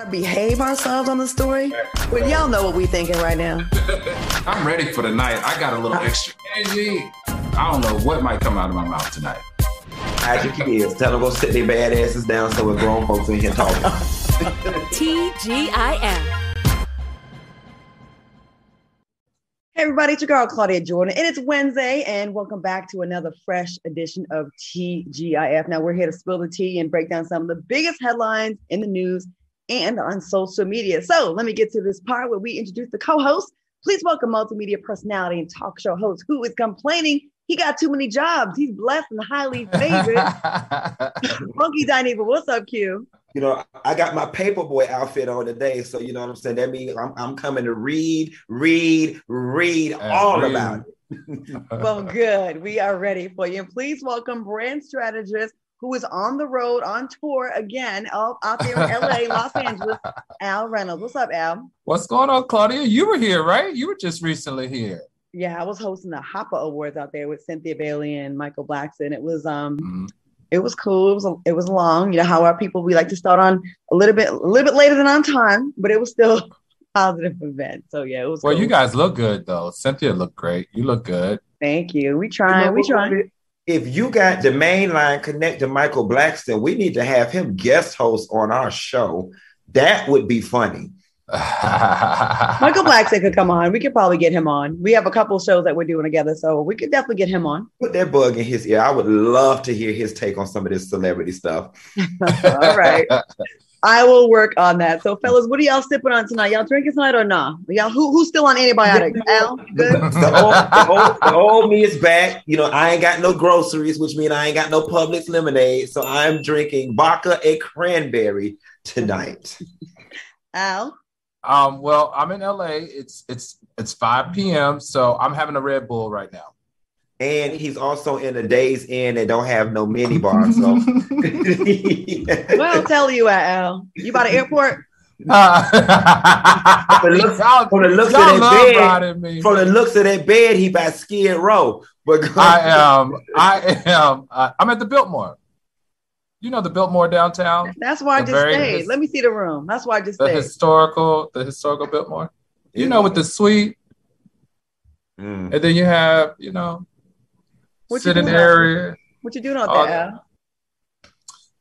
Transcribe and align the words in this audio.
To 0.00 0.06
behave 0.06 0.58
ourselves 0.58 1.06
on 1.06 1.18
the 1.18 1.28
story. 1.28 1.70
Well, 2.10 2.26
y'all 2.26 2.48
know 2.48 2.64
what 2.64 2.74
we 2.74 2.86
thinking 2.86 3.18
right 3.18 3.36
now. 3.36 3.68
I'm 4.46 4.66
ready 4.66 4.90
for 4.90 5.02
the 5.02 5.10
night. 5.10 5.36
I 5.44 5.60
got 5.60 5.74
a 5.74 5.78
little 5.78 5.98
extra 5.98 6.32
energy. 6.56 7.04
I 7.28 7.70
don't 7.70 7.82
know 7.82 7.98
what 7.98 8.22
might 8.22 8.40
come 8.40 8.56
out 8.56 8.70
of 8.70 8.74
my 8.74 8.88
mouth 8.88 9.12
tonight. 9.12 9.42
Hide 9.90 10.44
your 10.46 10.54
kids. 10.54 10.94
Tell 10.94 11.12
them 11.12 11.20
go 11.20 11.28
sit 11.28 11.52
their 11.52 11.66
bad 11.66 11.92
asses 11.92 12.24
down 12.24 12.50
so 12.52 12.64
we're 12.64 12.78
grown 12.78 13.06
folks 13.06 13.28
in 13.28 13.38
here 13.38 13.50
talking. 13.50 13.82
TGIF. 14.92 16.38
Hey 19.74 19.82
everybody, 19.82 20.14
it's 20.14 20.22
your 20.22 20.28
girl 20.28 20.46
Claudia 20.46 20.80
Jordan, 20.80 21.14
and 21.18 21.26
it's 21.26 21.40
Wednesday, 21.40 22.02
and 22.04 22.32
welcome 22.32 22.62
back 22.62 22.88
to 22.92 23.02
another 23.02 23.34
fresh 23.44 23.76
edition 23.84 24.24
of 24.30 24.48
TGIF. 24.58 25.68
Now 25.68 25.80
we're 25.80 25.92
here 25.92 26.06
to 26.06 26.12
spill 26.12 26.38
the 26.38 26.48
tea 26.48 26.78
and 26.78 26.90
break 26.90 27.10
down 27.10 27.26
some 27.26 27.42
of 27.42 27.48
the 27.48 27.56
biggest 27.56 28.00
headlines 28.00 28.58
in 28.70 28.80
the 28.80 28.86
news 28.86 29.26
and 29.80 29.98
on 29.98 30.20
social 30.20 30.64
media. 30.64 31.02
So 31.02 31.32
let 31.32 31.46
me 31.46 31.52
get 31.52 31.72
to 31.72 31.82
this 31.82 32.00
part 32.00 32.30
where 32.30 32.38
we 32.38 32.58
introduce 32.58 32.90
the 32.90 32.98
co-host. 32.98 33.52
Please 33.84 34.02
welcome 34.04 34.30
multimedia 34.30 34.80
personality 34.80 35.40
and 35.40 35.50
talk 35.58 35.80
show 35.80 35.96
host 35.96 36.24
who 36.28 36.44
is 36.44 36.54
complaining 36.54 37.30
he 37.46 37.56
got 37.56 37.76
too 37.78 37.90
many 37.90 38.08
jobs. 38.08 38.56
He's 38.56 38.72
blessed 38.72 39.08
and 39.10 39.22
highly 39.24 39.66
favored. 39.66 40.16
Funky 41.58 41.84
Dineva, 41.84 42.24
what's 42.24 42.48
up, 42.48 42.66
Q? 42.66 43.06
You 43.34 43.40
know, 43.40 43.64
I 43.84 43.94
got 43.94 44.14
my 44.14 44.26
paperboy 44.26 44.88
outfit 44.88 45.28
on 45.28 45.46
today, 45.46 45.82
so 45.82 45.98
you 45.98 46.12
know 46.12 46.20
what 46.20 46.30
I'm 46.30 46.36
saying. 46.36 46.56
That 46.56 46.70
means 46.70 46.96
I'm, 46.96 47.12
I'm 47.16 47.36
coming 47.36 47.64
to 47.64 47.74
read, 47.74 48.32
read, 48.48 49.20
read 49.28 49.94
all 49.94 50.40
read. 50.40 50.50
about 50.50 50.80
it. 50.80 51.62
Well, 51.70 52.02
good. 52.02 52.62
We 52.62 52.80
are 52.80 52.96
ready 52.96 53.28
for 53.28 53.46
you. 53.46 53.60
And 53.60 53.68
please 53.68 54.02
welcome 54.02 54.44
brand 54.44 54.82
strategist 54.82 55.52
who 55.82 55.92
is 55.94 56.04
on 56.04 56.38
the 56.38 56.46
road 56.46 56.82
on 56.84 57.08
tour 57.20 57.50
again 57.54 58.08
out, 58.12 58.36
out 58.44 58.60
there 58.60 58.72
in 58.74 59.00
LA, 59.00 59.26
Los 59.34 59.50
Angeles, 59.56 59.98
Al 60.40 60.68
Reynolds. 60.68 61.02
What's 61.02 61.16
up, 61.16 61.30
Al? 61.32 61.70
What's 61.84 62.06
going 62.06 62.30
on, 62.30 62.44
Claudia? 62.44 62.82
You 62.82 63.08
were 63.08 63.18
here, 63.18 63.42
right? 63.42 63.74
You 63.74 63.88
were 63.88 63.96
just 64.00 64.22
recently 64.22 64.68
here. 64.68 65.02
Yeah, 65.34 65.60
I 65.60 65.64
was 65.64 65.78
hosting 65.78 66.10
the 66.12 66.20
Hopper 66.20 66.56
Awards 66.56 66.96
out 66.96 67.10
there 67.12 67.26
with 67.28 67.42
Cynthia 67.42 67.74
Bailey 67.74 68.16
and 68.16 68.38
Michael 68.38 68.64
Blackson. 68.66 69.12
It 69.12 69.20
was 69.22 69.44
um 69.44 69.76
Mhm. 69.78 70.08
it 70.52 70.60
was 70.60 70.74
cool. 70.76 71.10
It 71.10 71.14
was 71.14 71.26
it 71.46 71.52
was 71.52 71.68
long. 71.68 72.12
You 72.12 72.18
know 72.18 72.24
how 72.24 72.44
our 72.44 72.56
people 72.56 72.82
we 72.84 72.94
like 72.94 73.08
to 73.08 73.16
start 73.16 73.40
on 73.40 73.60
a 73.90 73.96
little 73.96 74.14
bit 74.14 74.28
a 74.28 74.34
little 74.36 74.70
bit 74.70 74.76
later 74.76 74.94
than 74.94 75.08
on 75.08 75.22
time, 75.24 75.74
but 75.76 75.90
it 75.90 75.98
was 75.98 76.10
still 76.12 76.48
positive 76.94 77.36
event. 77.40 77.84
So 77.88 78.02
yeah, 78.04 78.22
it 78.22 78.26
was 78.28 78.42
Well, 78.44 78.52
cool. 78.52 78.62
you 78.62 78.68
guys 78.68 78.94
look 78.94 79.16
good 79.16 79.46
though. 79.46 79.70
Cynthia 79.72 80.12
looked 80.12 80.36
great. 80.36 80.68
You 80.74 80.84
look 80.84 81.04
good. 81.04 81.40
Thank 81.60 81.92
you. 81.94 82.18
We 82.18 82.28
You 82.30 82.46
know 82.46 82.72
we 82.72 82.80
what, 82.82 82.86
trying. 82.86 83.30
If 83.66 83.94
you 83.94 84.10
got 84.10 84.42
the 84.42 84.50
main 84.50 84.92
line 84.92 85.20
connect 85.20 85.60
to 85.60 85.68
Michael 85.68 86.08
Blackson, 86.08 86.60
we 86.60 86.74
need 86.74 86.94
to 86.94 87.04
have 87.04 87.30
him 87.30 87.54
guest 87.54 87.96
host 87.96 88.28
on 88.32 88.50
our 88.50 88.72
show. 88.72 89.32
That 89.72 90.08
would 90.08 90.26
be 90.26 90.40
funny. 90.40 90.90
Michael 91.32 92.82
Blackson 92.82 93.20
could 93.20 93.34
come 93.34 93.50
on. 93.50 93.70
We 93.70 93.78
could 93.78 93.92
probably 93.92 94.18
get 94.18 94.32
him 94.32 94.48
on. 94.48 94.82
We 94.82 94.92
have 94.92 95.06
a 95.06 95.10
couple 95.10 95.38
shows 95.38 95.64
that 95.64 95.76
we're 95.76 95.84
doing 95.84 96.02
together, 96.02 96.34
so 96.34 96.60
we 96.60 96.74
could 96.74 96.90
definitely 96.90 97.16
get 97.16 97.28
him 97.28 97.46
on. 97.46 97.68
Put 97.80 97.92
that 97.92 98.10
bug 98.10 98.36
in 98.36 98.44
his 98.44 98.66
ear. 98.66 98.80
I 98.80 98.90
would 98.90 99.06
love 99.06 99.62
to 99.62 99.74
hear 99.74 99.92
his 99.92 100.12
take 100.12 100.36
on 100.36 100.46
some 100.48 100.66
of 100.66 100.72
this 100.72 100.90
celebrity 100.90 101.32
stuff. 101.32 101.70
All 102.20 102.76
right. 102.76 103.06
I 103.84 104.04
will 104.04 104.30
work 104.30 104.54
on 104.56 104.78
that. 104.78 105.02
So, 105.02 105.16
fellas, 105.16 105.46
what 105.48 105.58
are 105.58 105.62
y'all 105.62 105.82
sipping 105.82 106.12
on 106.12 106.28
tonight? 106.28 106.52
Y'all 106.52 106.64
drinking 106.64 106.92
tonight 106.92 107.16
or 107.16 107.24
not? 107.24 107.56
Y'all 107.68 107.90
who, 107.90 108.12
who's 108.12 108.28
still 108.28 108.46
on 108.46 108.56
antibiotics? 108.56 109.18
Al, 109.28 109.56
good. 109.56 110.00
The 110.12 110.40
old, 110.42 110.54
the, 110.54 110.88
old, 110.88 111.16
the 111.20 111.34
old 111.34 111.70
me 111.70 111.82
is 111.82 111.98
back. 111.98 112.44
You 112.46 112.58
know, 112.58 112.66
I 112.66 112.90
ain't 112.90 113.00
got 113.02 113.20
no 113.20 113.36
groceries, 113.36 113.98
which 113.98 114.14
means 114.14 114.30
I 114.30 114.46
ain't 114.46 114.54
got 114.54 114.70
no 114.70 114.82
Publix 114.82 115.28
lemonade. 115.28 115.88
So 115.88 116.04
I'm 116.06 116.42
drinking 116.42 116.94
vodka 116.94 117.40
and 117.44 117.60
cranberry 117.60 118.58
tonight. 118.84 119.58
Al, 120.54 120.96
Um, 121.42 121.80
well, 121.80 122.12
I'm 122.14 122.30
in 122.30 122.40
LA. 122.40 122.78
It's 122.82 123.24
it's 123.28 123.58
it's 123.78 123.94
5 123.94 124.32
p.m. 124.32 124.78
So 124.78 125.16
I'm 125.18 125.34
having 125.34 125.56
a 125.56 125.60
Red 125.60 125.88
Bull 125.88 126.08
right 126.08 126.32
now. 126.32 126.54
And 127.22 127.52
he's 127.52 127.76
also 127.76 128.16
in 128.16 128.36
a 128.36 128.42
Days 128.42 128.84
Inn 128.86 129.14
that 129.14 129.28
don't 129.28 129.46
have 129.46 129.72
no 129.72 129.86
mini 129.86 130.18
bar. 130.18 130.50
So 130.50 130.74
well, 132.58 132.82
tell 132.82 133.10
you 133.12 133.28
at 133.28 133.44
Al. 133.58 133.86
You 133.94 134.12
by 134.12 134.24
the 134.24 134.32
airport? 134.36 134.84
From 135.22 135.30
the 137.12 137.18
looks- 137.22 137.38
from 137.70 137.82
the 137.82 137.88
looks 137.90 138.12
of 138.12 138.20
that 138.40 139.00
bed- 139.00 139.20
me. 139.22 139.40
from 139.40 139.54
the 139.56 139.64
looks 139.66 139.94
of 139.94 140.02
that 140.04 140.26
bed, 140.26 140.56
he 140.56 140.68
by 140.68 140.90
Skid 140.90 141.36
Row. 141.36 141.84
But 142.04 142.36
I 142.36 142.58
am. 142.70 143.12
I 143.36 143.82
am. 143.86 144.26
Uh, 144.28 144.50
I'm 144.58 144.68
at 144.70 144.80
the 144.80 144.84
Biltmore. 144.86 145.38
You 146.40 146.50
know 146.50 146.60
the 146.60 146.70
Biltmore 146.70 147.06
downtown, 147.06 147.72
That's 147.78 148.02
why 148.02 148.16
I 148.16 148.20
just 148.22 148.32
very 148.32 148.54
stayed. 148.54 148.78
his- 148.78 148.86
Let 148.88 148.98
me 148.98 149.06
see 149.06 149.20
the 149.20 149.30
room. 149.30 149.66
That's 149.68 149.86
why 149.86 149.98
I 149.98 150.00
just 150.00 150.18
the 150.18 150.26
stayed. 150.26 150.36
historical, 150.38 151.30
the 151.32 151.44
historical 151.44 151.86
Biltmore. 151.86 152.32
You 152.74 152.88
know, 152.88 153.02
with 153.02 153.14
the 153.14 153.22
suite, 153.22 153.78
Mm. 155.20 155.52
and 155.54 155.62
then 155.62 155.76
you 155.76 155.84
have, 155.84 156.34
you 156.38 156.50
know, 156.52 156.84
What 157.92 157.96
you 157.98 158.10
sitting 158.10 158.24
doing 158.24 158.34
out 158.36 158.40
area, 158.40 158.96
What 159.20 159.34
you 159.34 159.40
doing 159.40 159.56
out 159.56 159.68
Oh, 159.70 159.86
there, 159.86 160.20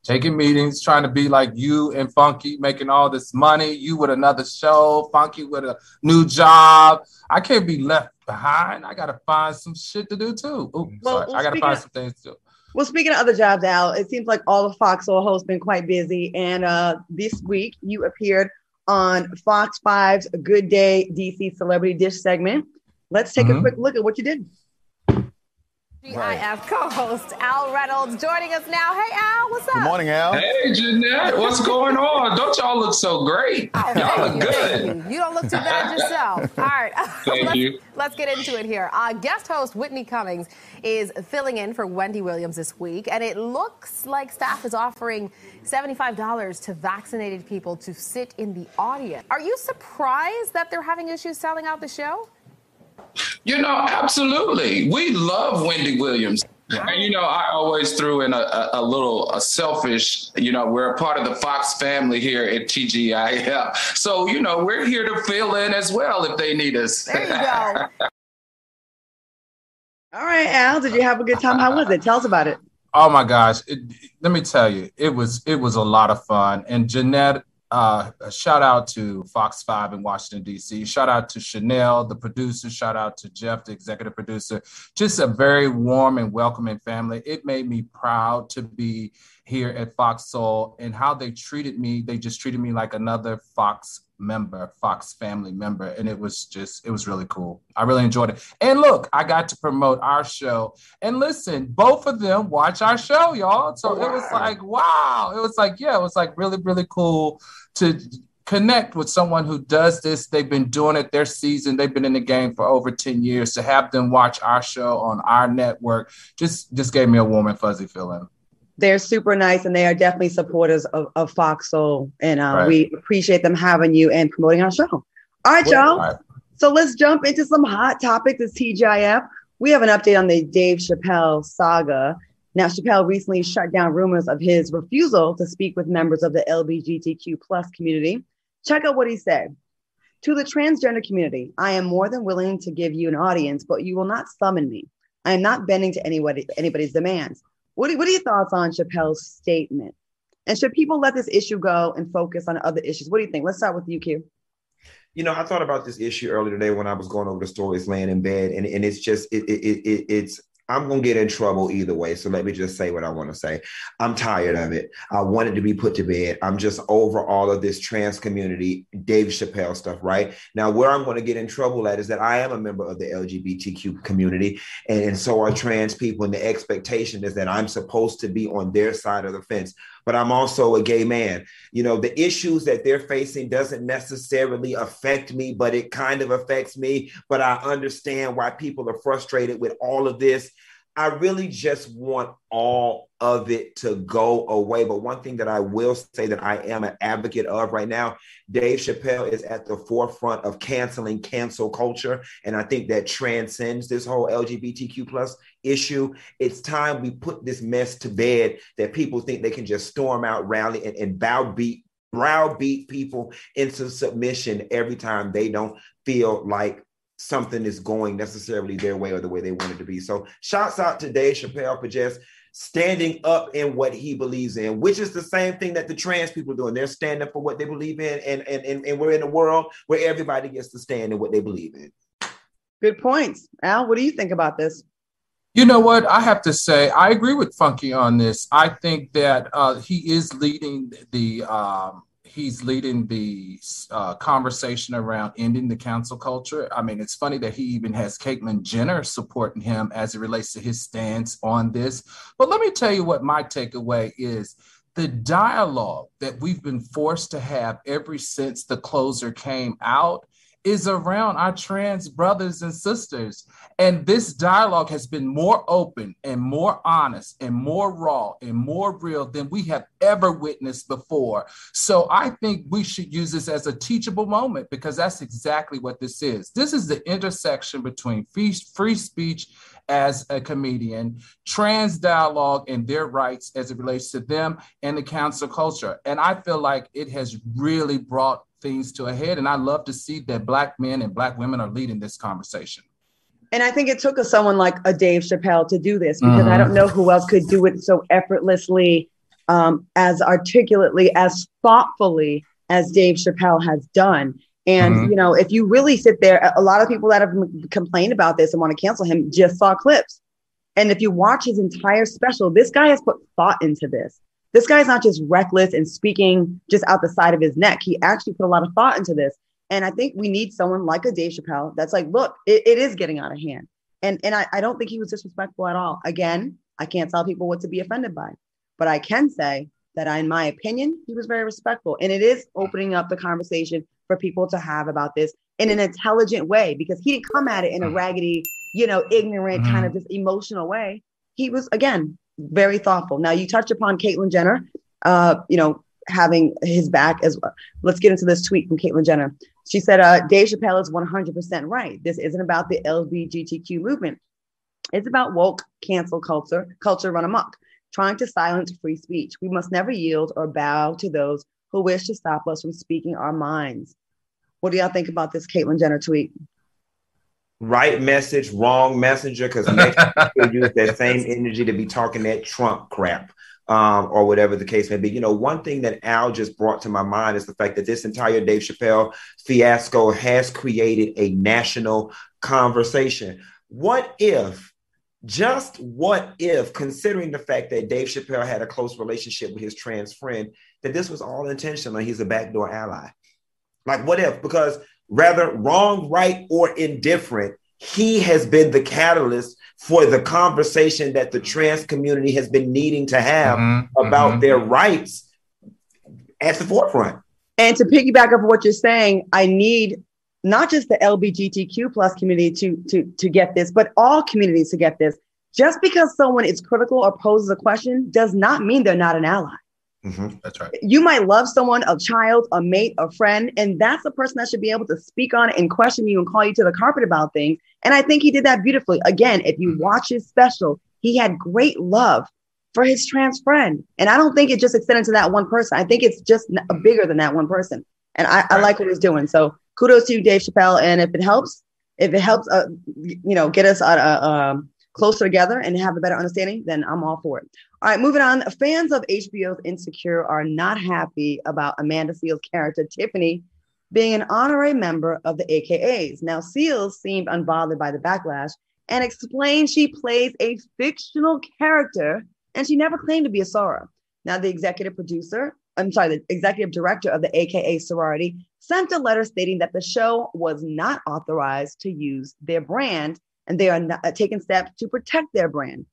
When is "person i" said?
435.47-435.83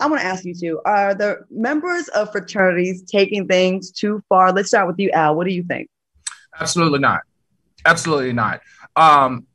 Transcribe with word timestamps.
I 0.00 0.06
want 0.06 0.20
to 0.20 0.26
ask 0.26 0.44
you 0.44 0.54
two 0.54 0.80
are 0.84 1.14
the 1.14 1.40
members 1.50 2.08
of 2.08 2.30
fraternities 2.30 3.02
taking 3.02 3.48
things 3.48 3.90
too 3.90 4.22
far? 4.28 4.52
Let's 4.52 4.68
start 4.68 4.86
with 4.86 4.98
you, 4.98 5.10
Al. 5.10 5.34
What 5.34 5.46
do 5.46 5.52
you 5.52 5.64
think? 5.64 5.88
Absolutely 6.58 7.00
not. 7.00 7.20
Absolutely 7.84 8.32
not. 8.32 8.60
Um, 8.96 9.46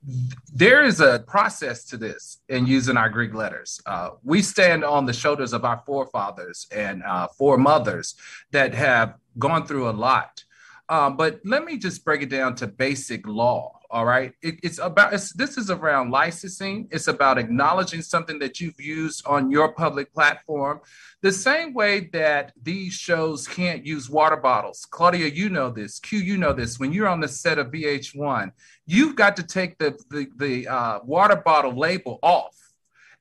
there 0.53 0.83
is 0.83 1.01
a 1.01 1.19
process 1.27 1.83
to 1.85 1.97
this 1.97 2.39
in 2.47 2.65
using 2.65 2.95
our 2.95 3.09
Greek 3.09 3.33
letters. 3.33 3.81
Uh, 3.85 4.11
we 4.23 4.41
stand 4.41 4.85
on 4.85 5.05
the 5.05 5.13
shoulders 5.13 5.51
of 5.51 5.65
our 5.65 5.81
forefathers 5.85 6.65
and 6.71 7.03
uh, 7.03 7.27
foremothers 7.37 8.15
that 8.51 8.73
have 8.73 9.15
gone 9.37 9.65
through 9.65 9.89
a 9.89 9.91
lot. 9.91 10.43
Um, 10.89 11.17
but 11.17 11.41
let 11.43 11.65
me 11.65 11.77
just 11.77 12.05
break 12.05 12.21
it 12.21 12.29
down 12.29 12.55
to 12.55 12.67
basic 12.67 13.27
law. 13.27 13.79
All 13.93 14.05
right. 14.05 14.33
It, 14.41 14.55
it's 14.63 14.79
about 14.79 15.13
it's, 15.13 15.33
this 15.33 15.55
is 15.55 15.69
around 15.69 16.09
licensing. 16.09 16.87
It's 16.89 17.07
about 17.07 17.37
acknowledging 17.37 18.01
something 18.01 18.39
that 18.39 18.59
you've 18.59 18.81
used 18.81 19.23
on 19.27 19.51
your 19.51 19.71
public 19.71 20.11
platform. 20.11 20.81
The 21.21 21.31
same 21.31 21.75
way 21.75 22.09
that 22.11 22.53
these 22.59 22.93
shows 22.93 23.47
can't 23.47 23.85
use 23.85 24.09
water 24.09 24.35
bottles. 24.35 24.87
Claudia, 24.89 25.27
you 25.27 25.47
know 25.47 25.69
this. 25.69 25.99
Q, 25.99 26.17
you 26.17 26.39
know 26.39 26.53
this. 26.53 26.79
When 26.79 26.91
you're 26.91 27.07
on 27.07 27.19
the 27.19 27.27
set 27.27 27.59
of 27.59 27.67
VH1, 27.67 28.51
you've 28.87 29.15
got 29.15 29.37
to 29.37 29.43
take 29.43 29.77
the 29.77 29.95
the, 30.09 30.25
the 30.37 30.67
uh, 30.67 30.99
water 31.03 31.35
bottle 31.35 31.77
label 31.77 32.17
off, 32.23 32.55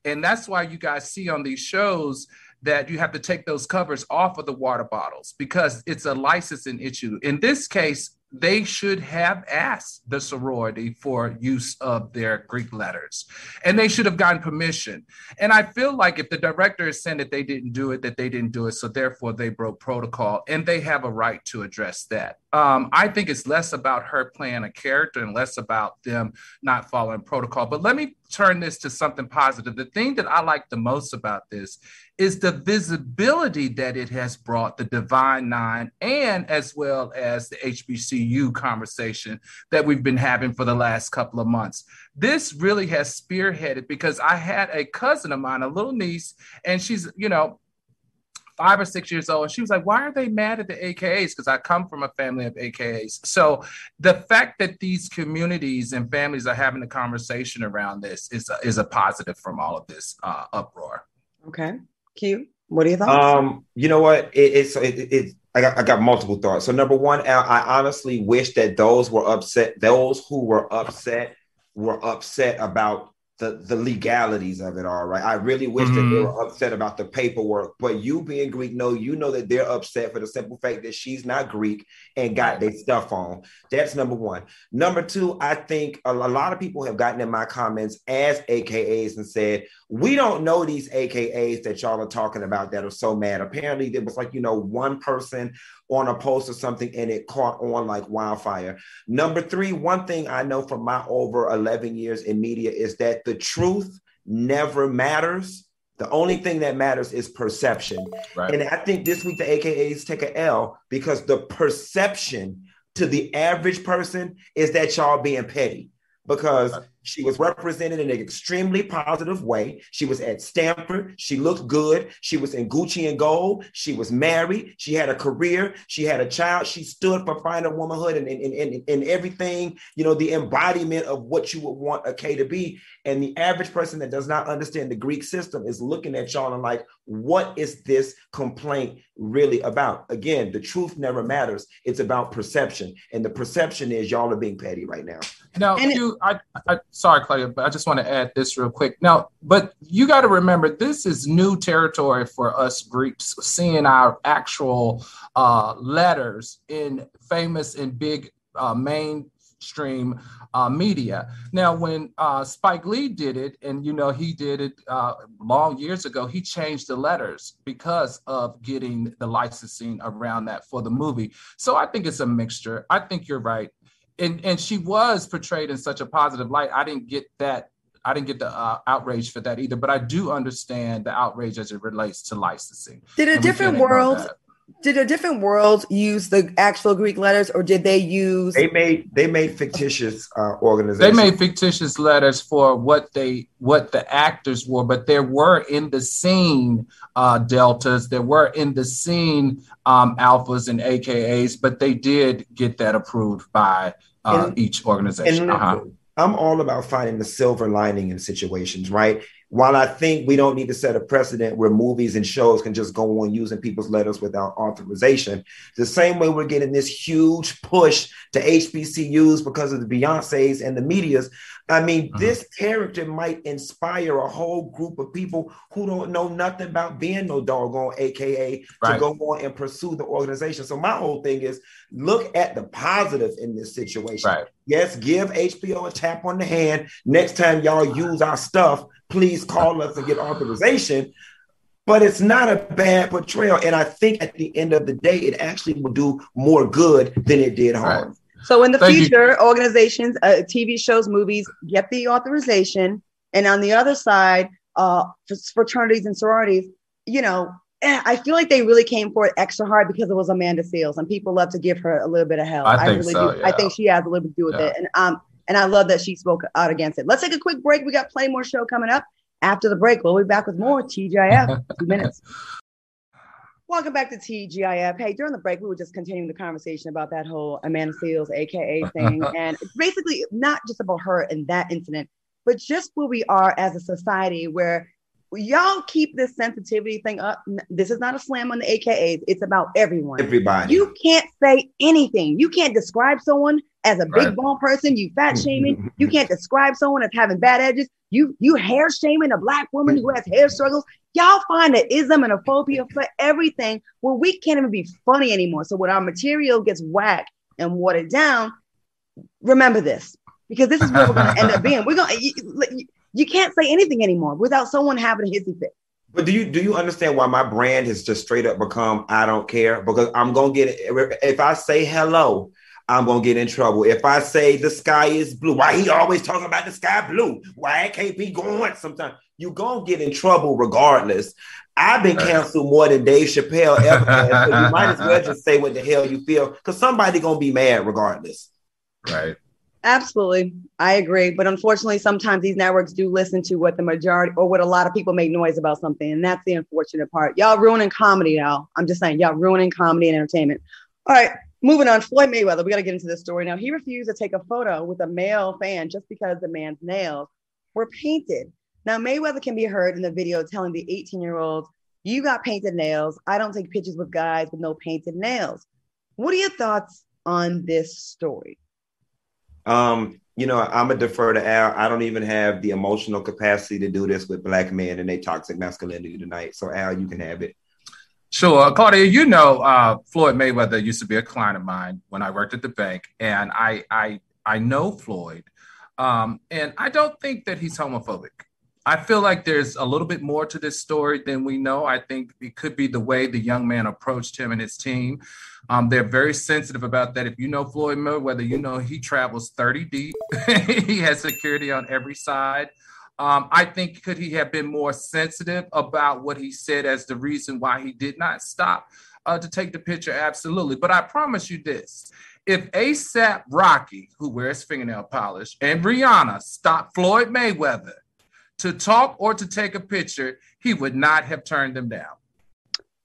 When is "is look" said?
231.43-232.35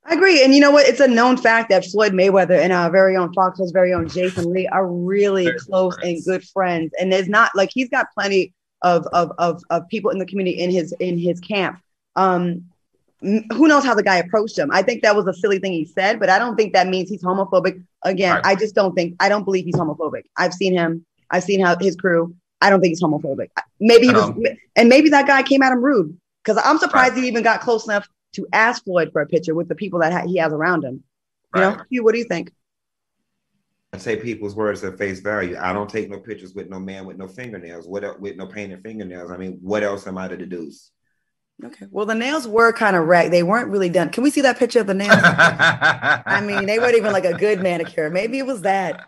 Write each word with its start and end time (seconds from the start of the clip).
I 0.04 0.16
agree. 0.16 0.44
And 0.44 0.56
you 0.56 0.62
know 0.62 0.72
what? 0.72 0.88
It's 0.88 1.00
a 1.00 1.08
known 1.08 1.38
fact 1.38 1.70
that 1.70 1.86
Floyd 1.86 2.14
Mayweather 2.14 2.58
and 2.58 2.74
our 2.74 2.90
very 2.90 3.16
own 3.16 3.34
Fox's 3.34 3.70
very 3.70 3.94
own 3.94 4.10
Jason 4.10 4.52
Lee 4.52 4.66
are 4.70 4.88
really 4.88 5.52
close 5.60 5.94
friends. 5.94 6.26
and 6.26 6.26
good 6.26 6.48
friends. 6.48 6.92
And 7.00 7.14
there's 7.14 7.30
not 7.30 7.52
like 7.54 7.70
he's 7.72 7.90
got 7.90 8.08
plenty 8.16 8.56
of, 8.82 9.06
of, 9.08 9.32
of, 9.38 9.64
of 9.70 9.88
people 9.90 10.12
in 10.12 10.20
the 10.20 10.26
community 10.26 10.58
in 10.60 10.72
his 10.72 10.94
in 11.00 11.18
his 11.18 11.40
camp. 11.40 11.80
Um, 12.16 12.66
who 13.22 13.68
knows 13.68 13.84
how 13.84 13.96
the 13.96 14.04
guy 14.04 14.18
approached 14.18 14.58
him? 14.58 14.70
I 14.72 14.84
think 14.84 15.02
that 15.02 15.16
was 15.16 15.26
a 15.26 15.34
silly 15.34 15.58
thing 15.60 15.72
he 15.72 15.86
said, 15.86 16.20
but 16.20 16.30
I 16.30 16.38
don't 16.38 16.56
think 16.56 16.74
that 16.74 16.88
means 16.88 17.10
he's 17.10 17.24
homophobic. 17.24 17.84
Again, 18.04 18.36
right. 18.36 18.46
I 18.46 18.56
just 18.56 18.76
don't 18.76 18.94
think 18.94 19.16
I 19.20 19.28
don't 19.30 19.44
believe 19.44 19.66
he's 19.66 19.76
homophobic. 19.76 20.24
I've 20.38 20.54
seen 20.54 20.74
him. 20.74 21.06
I've 21.32 21.44
seen 21.44 21.60
how 21.60 21.76
his 21.80 21.96
crew. 21.96 22.36
I 22.62 22.70
don't 22.70 22.80
think 22.80 22.92
he's 22.92 23.02
homophobic. 23.02 23.50
Maybe 23.80 24.08
he 24.08 24.14
was, 24.14 24.32
and 24.76 24.90
maybe 24.90 25.10
that 25.10 25.28
guy 25.28 25.44
came 25.44 25.62
at 25.62 25.72
him 25.72 25.84
rude 25.84 26.18
because 26.44 26.62
I'm 26.64 26.78
surprised 26.78 27.14
right. 27.14 27.24
he 27.24 27.28
even 27.28 27.44
got 27.44 27.62
close 27.62 27.86
enough 27.86 28.08
to 28.34 28.48
ask 28.54 28.84
Floyd 28.84 29.12
for 29.12 29.22
a 29.22 29.28
picture 29.28 29.56
with 29.56 29.68
the 29.68 29.76
people 29.76 30.00
that 30.00 30.12
ha- 30.12 30.28
he 30.28 30.38
has 30.38 30.54
around 30.54 30.84
him. 30.84 31.04
You 31.56 31.62
right. 31.62 31.78
know, 31.78 31.84
Q, 31.86 32.04
what 32.04 32.14
do 32.14 32.20
you 32.20 32.26
think? 32.26 32.52
I 33.94 33.98
take 33.98 34.22
people's 34.22 34.56
words 34.56 34.84
at 34.84 34.98
face 34.98 35.22
value. 35.22 35.58
I 35.60 35.72
don't 35.72 35.90
take 35.90 36.10
no 36.10 36.20
pictures 36.20 36.54
with 36.54 36.70
no 36.70 36.80
man 36.80 37.06
with 37.06 37.18
no 37.18 37.28
fingernails, 37.28 37.88
what 37.88 38.20
with 38.20 38.36
no 38.36 38.46
painted 38.46 38.84
fingernails. 38.84 39.32
I 39.32 39.38
mean, 39.38 39.60
what 39.62 39.84
else 39.84 40.08
am 40.08 40.18
I 40.18 40.28
to 40.28 40.38
deduce? 40.38 40.92
Okay. 41.64 41.88
Well, 41.90 42.06
the 42.06 42.14
nails 42.14 42.48
were 42.48 42.72
kind 42.72 42.96
of 42.96 43.08
ragged. 43.08 43.34
They 43.34 43.42
weren't 43.42 43.70
really 43.70 43.90
done. 43.90 44.10
Can 44.10 44.24
we 44.24 44.30
see 44.30 44.42
that 44.42 44.60
picture 44.60 44.80
of 44.80 44.88
the 44.88 44.94
nails? 44.94 45.18
I 45.22 46.42
mean, 46.46 46.68
they 46.68 46.78
weren't 46.78 46.98
even 46.98 47.12
like 47.12 47.26
a 47.26 47.34
good 47.34 47.62
manicure. 47.62 48.12
Maybe 48.12 48.38
it 48.38 48.46
was 48.46 48.62
that. 48.62 49.08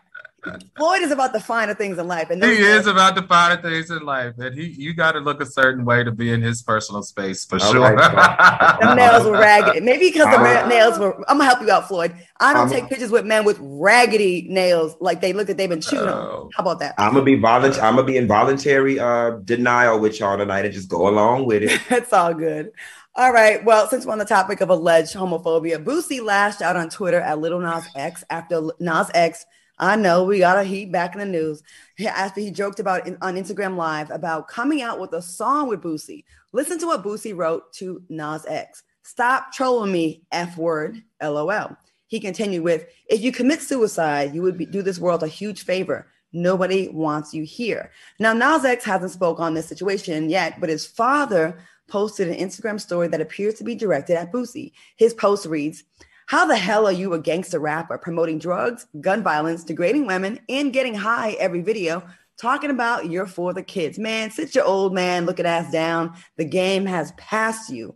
Floyd 0.78 1.02
is 1.02 1.12
about 1.12 1.34
the 1.34 1.40
finer 1.40 1.74
things 1.74 1.98
in 1.98 2.08
life, 2.08 2.30
and 2.30 2.44
he 2.44 2.52
is 2.52 2.88
about 2.88 3.16
the 3.16 3.24
finer 3.24 3.62
things 3.62 3.90
in 3.92 4.04
life, 4.04 4.36
and 4.38 4.58
he 4.58 4.68
you 4.68 4.94
got 4.94 5.14
to 5.14 5.20
look 5.20 5.42
a 5.42 5.46
certain 5.46 5.86
way 5.86 6.04
to 6.04 6.12
be 6.12 6.32
in 6.32 6.42
his 6.42 6.62
personal 6.62 7.04
space 7.04 7.46
for 7.46 7.62
All 7.62 7.72
sure. 7.72 7.94
Right, 7.96 8.78
the 8.82 8.96
nails 8.96 9.26
were 9.26 9.34
raggedy. 9.34 9.82
Maybe 9.82 10.10
because 10.10 10.28
the 10.28 10.40
uh, 10.40 10.68
nails 10.68 10.98
were. 10.98 11.16
I'm 11.30 11.38
gonna 11.38 11.46
help 11.46 11.62
you 11.62 11.72
out, 11.72 11.88
Floyd. 11.88 12.16
I 12.40 12.54
don't 12.54 12.64
I'm, 12.64 12.70
take 12.70 12.88
pictures 12.88 13.12
with 13.12 13.26
men 13.26 13.44
with 13.44 13.58
raggedy 13.62 14.48
nails, 14.50 14.96
like 15.00 15.22
they 15.22 15.34
look 15.34 15.48
that 15.48 15.58
they've 15.58 15.70
been 15.70 15.82
chewed 15.82 16.08
uh, 16.08 16.46
How 16.56 16.62
about 16.64 16.80
that? 16.80 16.96
I'm 16.98 17.14
gonna 17.14 17.26
be 17.26 17.36
voluntary. 17.36 17.82
I'm 17.82 17.96
gonna 17.96 18.08
be 18.08 18.18
in 18.18 18.28
voluntary 18.28 19.00
uh, 19.00 19.32
denial 19.44 20.00
with 20.00 20.20
y'all 20.20 20.38
tonight 20.38 20.66
and 20.66 20.74
just 20.74 20.90
go 20.90 21.08
along 21.08 21.46
with 21.46 21.64
it. 21.64 21.80
It's 21.92 22.14
all 22.14 22.34
good. 22.34 22.72
All 23.16 23.34
right. 23.34 23.64
Well, 23.66 23.90
since 23.90 24.06
we're 24.06 24.14
on 24.14 24.20
the 24.20 24.26
topic 24.26 24.62
of 24.62 24.70
alleged 24.70 25.14
homophobia, 25.14 25.84
Boosie 25.84 26.24
lashed 26.24 26.62
out 26.62 26.78
on 26.78 26.90
Twitter 26.90 27.20
at 27.20 27.40
Little 27.40 27.60
Nas 27.60 27.84
X 27.96 28.24
after 28.30 28.70
Nas 28.80 29.12
X 29.14 29.46
I 29.80 29.96
know 29.96 30.26
we 30.26 30.40
got 30.40 30.58
a 30.58 30.64
heat 30.64 30.92
back 30.92 31.16
in 31.16 31.20
the 31.20 31.26
news 31.26 31.64
after 32.06 32.42
he 32.42 32.52
joked 32.52 32.80
about 32.80 33.08
on 33.22 33.36
Instagram 33.36 33.78
Live 33.78 34.12
about 34.12 34.50
coming 34.50 34.82
out 34.82 35.00
with 35.00 35.14
a 35.14 35.22
song 35.22 35.70
with 35.70 35.82
Boosie. 35.82 36.26
Listen 36.52 36.78
to 36.80 36.88
what 36.88 37.04
Boosie 37.04 37.36
wrote 37.36 37.72
to 37.74 38.04
Nas 38.10 38.46
X. 38.46 38.84
Stop 39.04 39.54
trolling 39.54 39.92
me, 39.92 40.24
F 40.32 40.58
word, 40.58 41.02
LOL. 41.24 41.78
He 42.08 42.20
continued 42.20 42.64
with, 42.64 42.88
if 43.10 43.22
you 43.22 43.32
commit 43.32 43.62
suicide, 43.62 44.36
you 44.36 44.42
would 44.42 44.58
be, 44.58 44.66
do 44.66 44.82
this 44.82 45.00
world 45.00 45.24
a 45.24 45.28
huge 45.28 45.64
favor. 45.64 46.08
Nobody 46.34 46.90
wants 46.90 47.34
you 47.34 47.44
here. 47.44 47.92
Now, 48.20 48.34
Nas 48.34 48.66
X 48.66 48.84
hasn't 48.84 49.12
spoke 49.12 49.40
on 49.40 49.54
this 49.54 49.68
situation 49.68 50.30
yet, 50.30 50.60
but 50.60 50.70
his 50.70 50.86
father 50.86 51.58
posted 51.88 52.28
an 52.28 52.36
Instagram 52.36 52.80
story 52.80 53.08
that 53.08 53.22
appears 53.22 53.56
to 53.56 53.64
be 53.64 53.76
directed 53.76 54.16
at 54.16 54.32
Boosie. 54.32 54.74
His 54.96 55.14
post 55.14 55.46
reads, 55.46 55.84
how 56.30 56.46
the 56.46 56.56
hell 56.56 56.86
are 56.86 56.92
you 56.92 57.16
a 57.16 57.20
gangster 57.20 57.58
rapper 57.58 57.98
promoting 57.98 58.38
drugs, 58.38 58.86
gun 59.02 59.24
violence, 59.24 59.64
degrading 59.64 60.06
women, 60.06 60.40
and 60.48 60.72
getting 60.72 60.94
high 60.94 61.32
every 61.40 61.62
video? 61.62 62.04
Talking 62.38 62.70
about 62.70 63.10
you're 63.10 63.26
for 63.26 63.52
the 63.52 63.64
kids. 63.64 63.98
Man, 63.98 64.30
sit 64.30 64.54
your 64.54 64.64
old 64.64 64.94
man 64.94 65.26
looking 65.26 65.48
ass 65.48 65.72
down. 65.72 66.14
The 66.38 66.46
game 66.46 66.86
has 66.86 67.14
passed 67.14 67.72
you. 67.72 67.96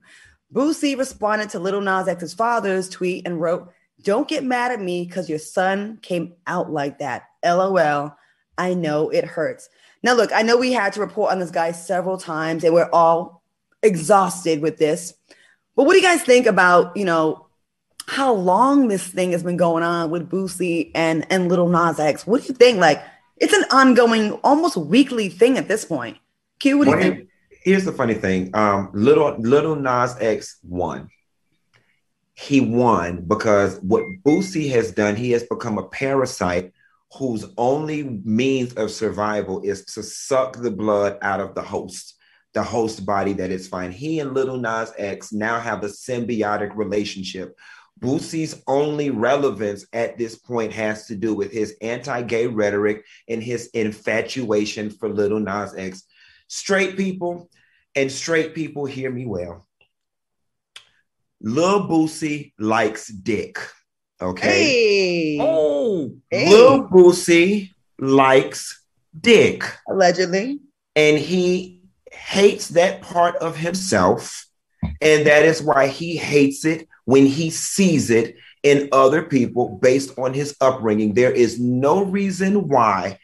Boosie 0.52 0.98
responded 0.98 1.52
to 1.52 1.60
Little 1.60 1.80
Nas 1.80 2.08
X's 2.08 2.34
father's 2.34 2.89
tweet 2.89 3.28
and 3.28 3.39
wrote, 3.39 3.72
Don't 4.02 4.28
get 4.28 4.43
mad 4.43 4.72
at 4.72 4.82
me 4.82 5.06
because 5.06 5.30
your 5.30 5.38
son 5.38 6.00
came 6.02 6.34
out 6.48 6.72
like 6.72 6.98
that. 6.98 7.26
LOL. 7.46 8.17
I 8.58 8.74
know 8.74 9.10
it 9.12 9.26
hurts. 9.26 9.69
Now, 10.02 10.15
look, 10.15 10.32
I 10.34 10.41
know 10.41 10.58
we 10.58 10.74
had 10.74 10.93
to 10.93 11.02
report 11.02 11.32
on 11.32 11.38
this 11.38 11.52
guy 11.52 11.72
several 11.72 12.17
times 12.17 12.63
and 12.63 12.74
we're 12.74 12.89
all 12.91 13.43
exhausted 13.84 14.60
with 14.60 14.80
this. 14.80 15.13
But 15.76 15.84
what 15.84 15.93
do 15.93 16.00
you 16.00 16.04
guys 16.04 16.24
think 16.24 16.48
about, 16.48 16.98
you 16.98 17.06
know, 17.06 17.43
how 18.08 18.34
long 18.34 18.88
this 18.88 19.08
thing 19.08 19.32
has 19.32 19.44
been 19.44 19.58
going 19.58 19.84
on 19.84 20.10
with 20.10 20.30
Boosie 20.30 20.92
and 20.94 21.26
and 21.30 21.50
Little 21.50 21.70
Nas 21.70 22.00
X. 22.00 22.28
What 22.28 22.42
do 22.42 22.48
you 22.48 22.54
think? 22.54 22.80
Like, 22.80 23.04
it's 23.38 23.54
an 23.54 23.66
ongoing, 23.72 24.34
almost 24.44 24.78
weekly 24.78 25.30
thing 25.30 25.58
at 25.58 25.68
this 25.68 25.86
point. 25.86 26.18
Q, 26.60 26.78
what 26.78 26.86
do 26.86 26.92
you 26.92 26.98
think? 26.98 27.30
Here's 27.63 27.86
the 27.86 27.94
funny 27.94 28.13
thing. 28.13 28.52
Um, 28.54 28.89
little 28.94 29.36
Little 29.39 29.76
Nas 29.76 30.16
X 30.20 30.58
won. 30.63 31.10
He 32.36 32.62
won 32.62 33.24
because 33.28 33.80
what 33.82 34.04
Boosie 34.26 34.70
has 34.72 34.92
done, 34.92 35.16
he 35.16 35.32
has 35.32 35.44
become 35.44 35.78
a 35.78 35.88
parasite 35.88 36.74
whose 37.18 37.46
only 37.58 38.22
means 38.26 38.74
of 38.74 38.89
survival 38.89 39.62
is 39.62 39.86
to 39.86 40.02
suck 40.02 40.58
the 40.58 40.72
blood 40.72 41.18
out 41.22 41.39
of 41.39 41.54
the 41.54 41.62
host, 41.62 42.16
the 42.54 42.63
host 42.63 43.06
body 43.06 43.34
that 43.34 43.52
is 43.52 43.68
fine. 43.68 43.92
He 43.92 44.20
and 44.20 44.34
Little 44.34 44.58
Nas 44.58 44.92
X 44.98 45.32
now 45.32 45.60
have 45.60 45.84
a 45.84 45.88
symbiotic 45.88 46.76
relationship 46.76 47.56
Boosie's 48.01 48.62
only 48.67 49.10
relevance 49.10 49.86
at 49.93 50.17
this 50.17 50.36
point 50.38 50.73
has 50.73 51.08
to 51.08 51.15
do 51.15 51.34
with 51.34 51.51
his 51.51 51.75
anti-gay 51.82 52.47
rhetoric 52.47 53.06
and 53.29 53.41
his 53.41 53.67
infatuation 53.67 54.89
for 54.89 55.10
Little 55.10 55.39
Nas 55.39 55.73
X. 55.75 56.03
Straight 56.47 56.97
people 56.97 57.49
and 57.95 58.12
straight 58.12 58.53
people 58.53 58.86
hear 58.86 59.10
me 59.10 59.25
well. 59.25 59.65
Lil 61.41 61.88
Boosie 61.88 62.53
likes 62.58 63.08
dick. 63.08 63.58
Okay. 64.21 64.47
Hey. 64.47 65.38
Oh, 65.41 66.15
hey. 66.29 66.49
Lil 66.49 66.88
Boosie 66.88 67.71
likes 67.99 68.84
dick. 69.19 69.63
Allegedly. 69.89 70.60
And 70.95 71.17
he 71.17 71.82
hates 72.12 72.69
that 72.69 73.01
part 73.01 73.36
of 73.38 73.58
himself. 73.58 74.45
And 75.01 75.27
that 75.27 75.43
is 75.43 75.62
why 75.62 75.88
he 75.88 76.17
hates 76.17 76.65
it 76.65 76.88
when 77.06 77.26
he 77.26 77.50
sees 77.50 78.10
it 78.10 78.36
in 78.63 78.89
other 78.92 79.24
people 79.24 79.78
based 79.82 80.18
on 80.18 80.34
his 80.34 80.56
upbringing. 80.62 81.13
There 81.13 81.32
is 81.32 81.60
no 81.60 82.04
reason 82.04 82.68
why 82.68 83.20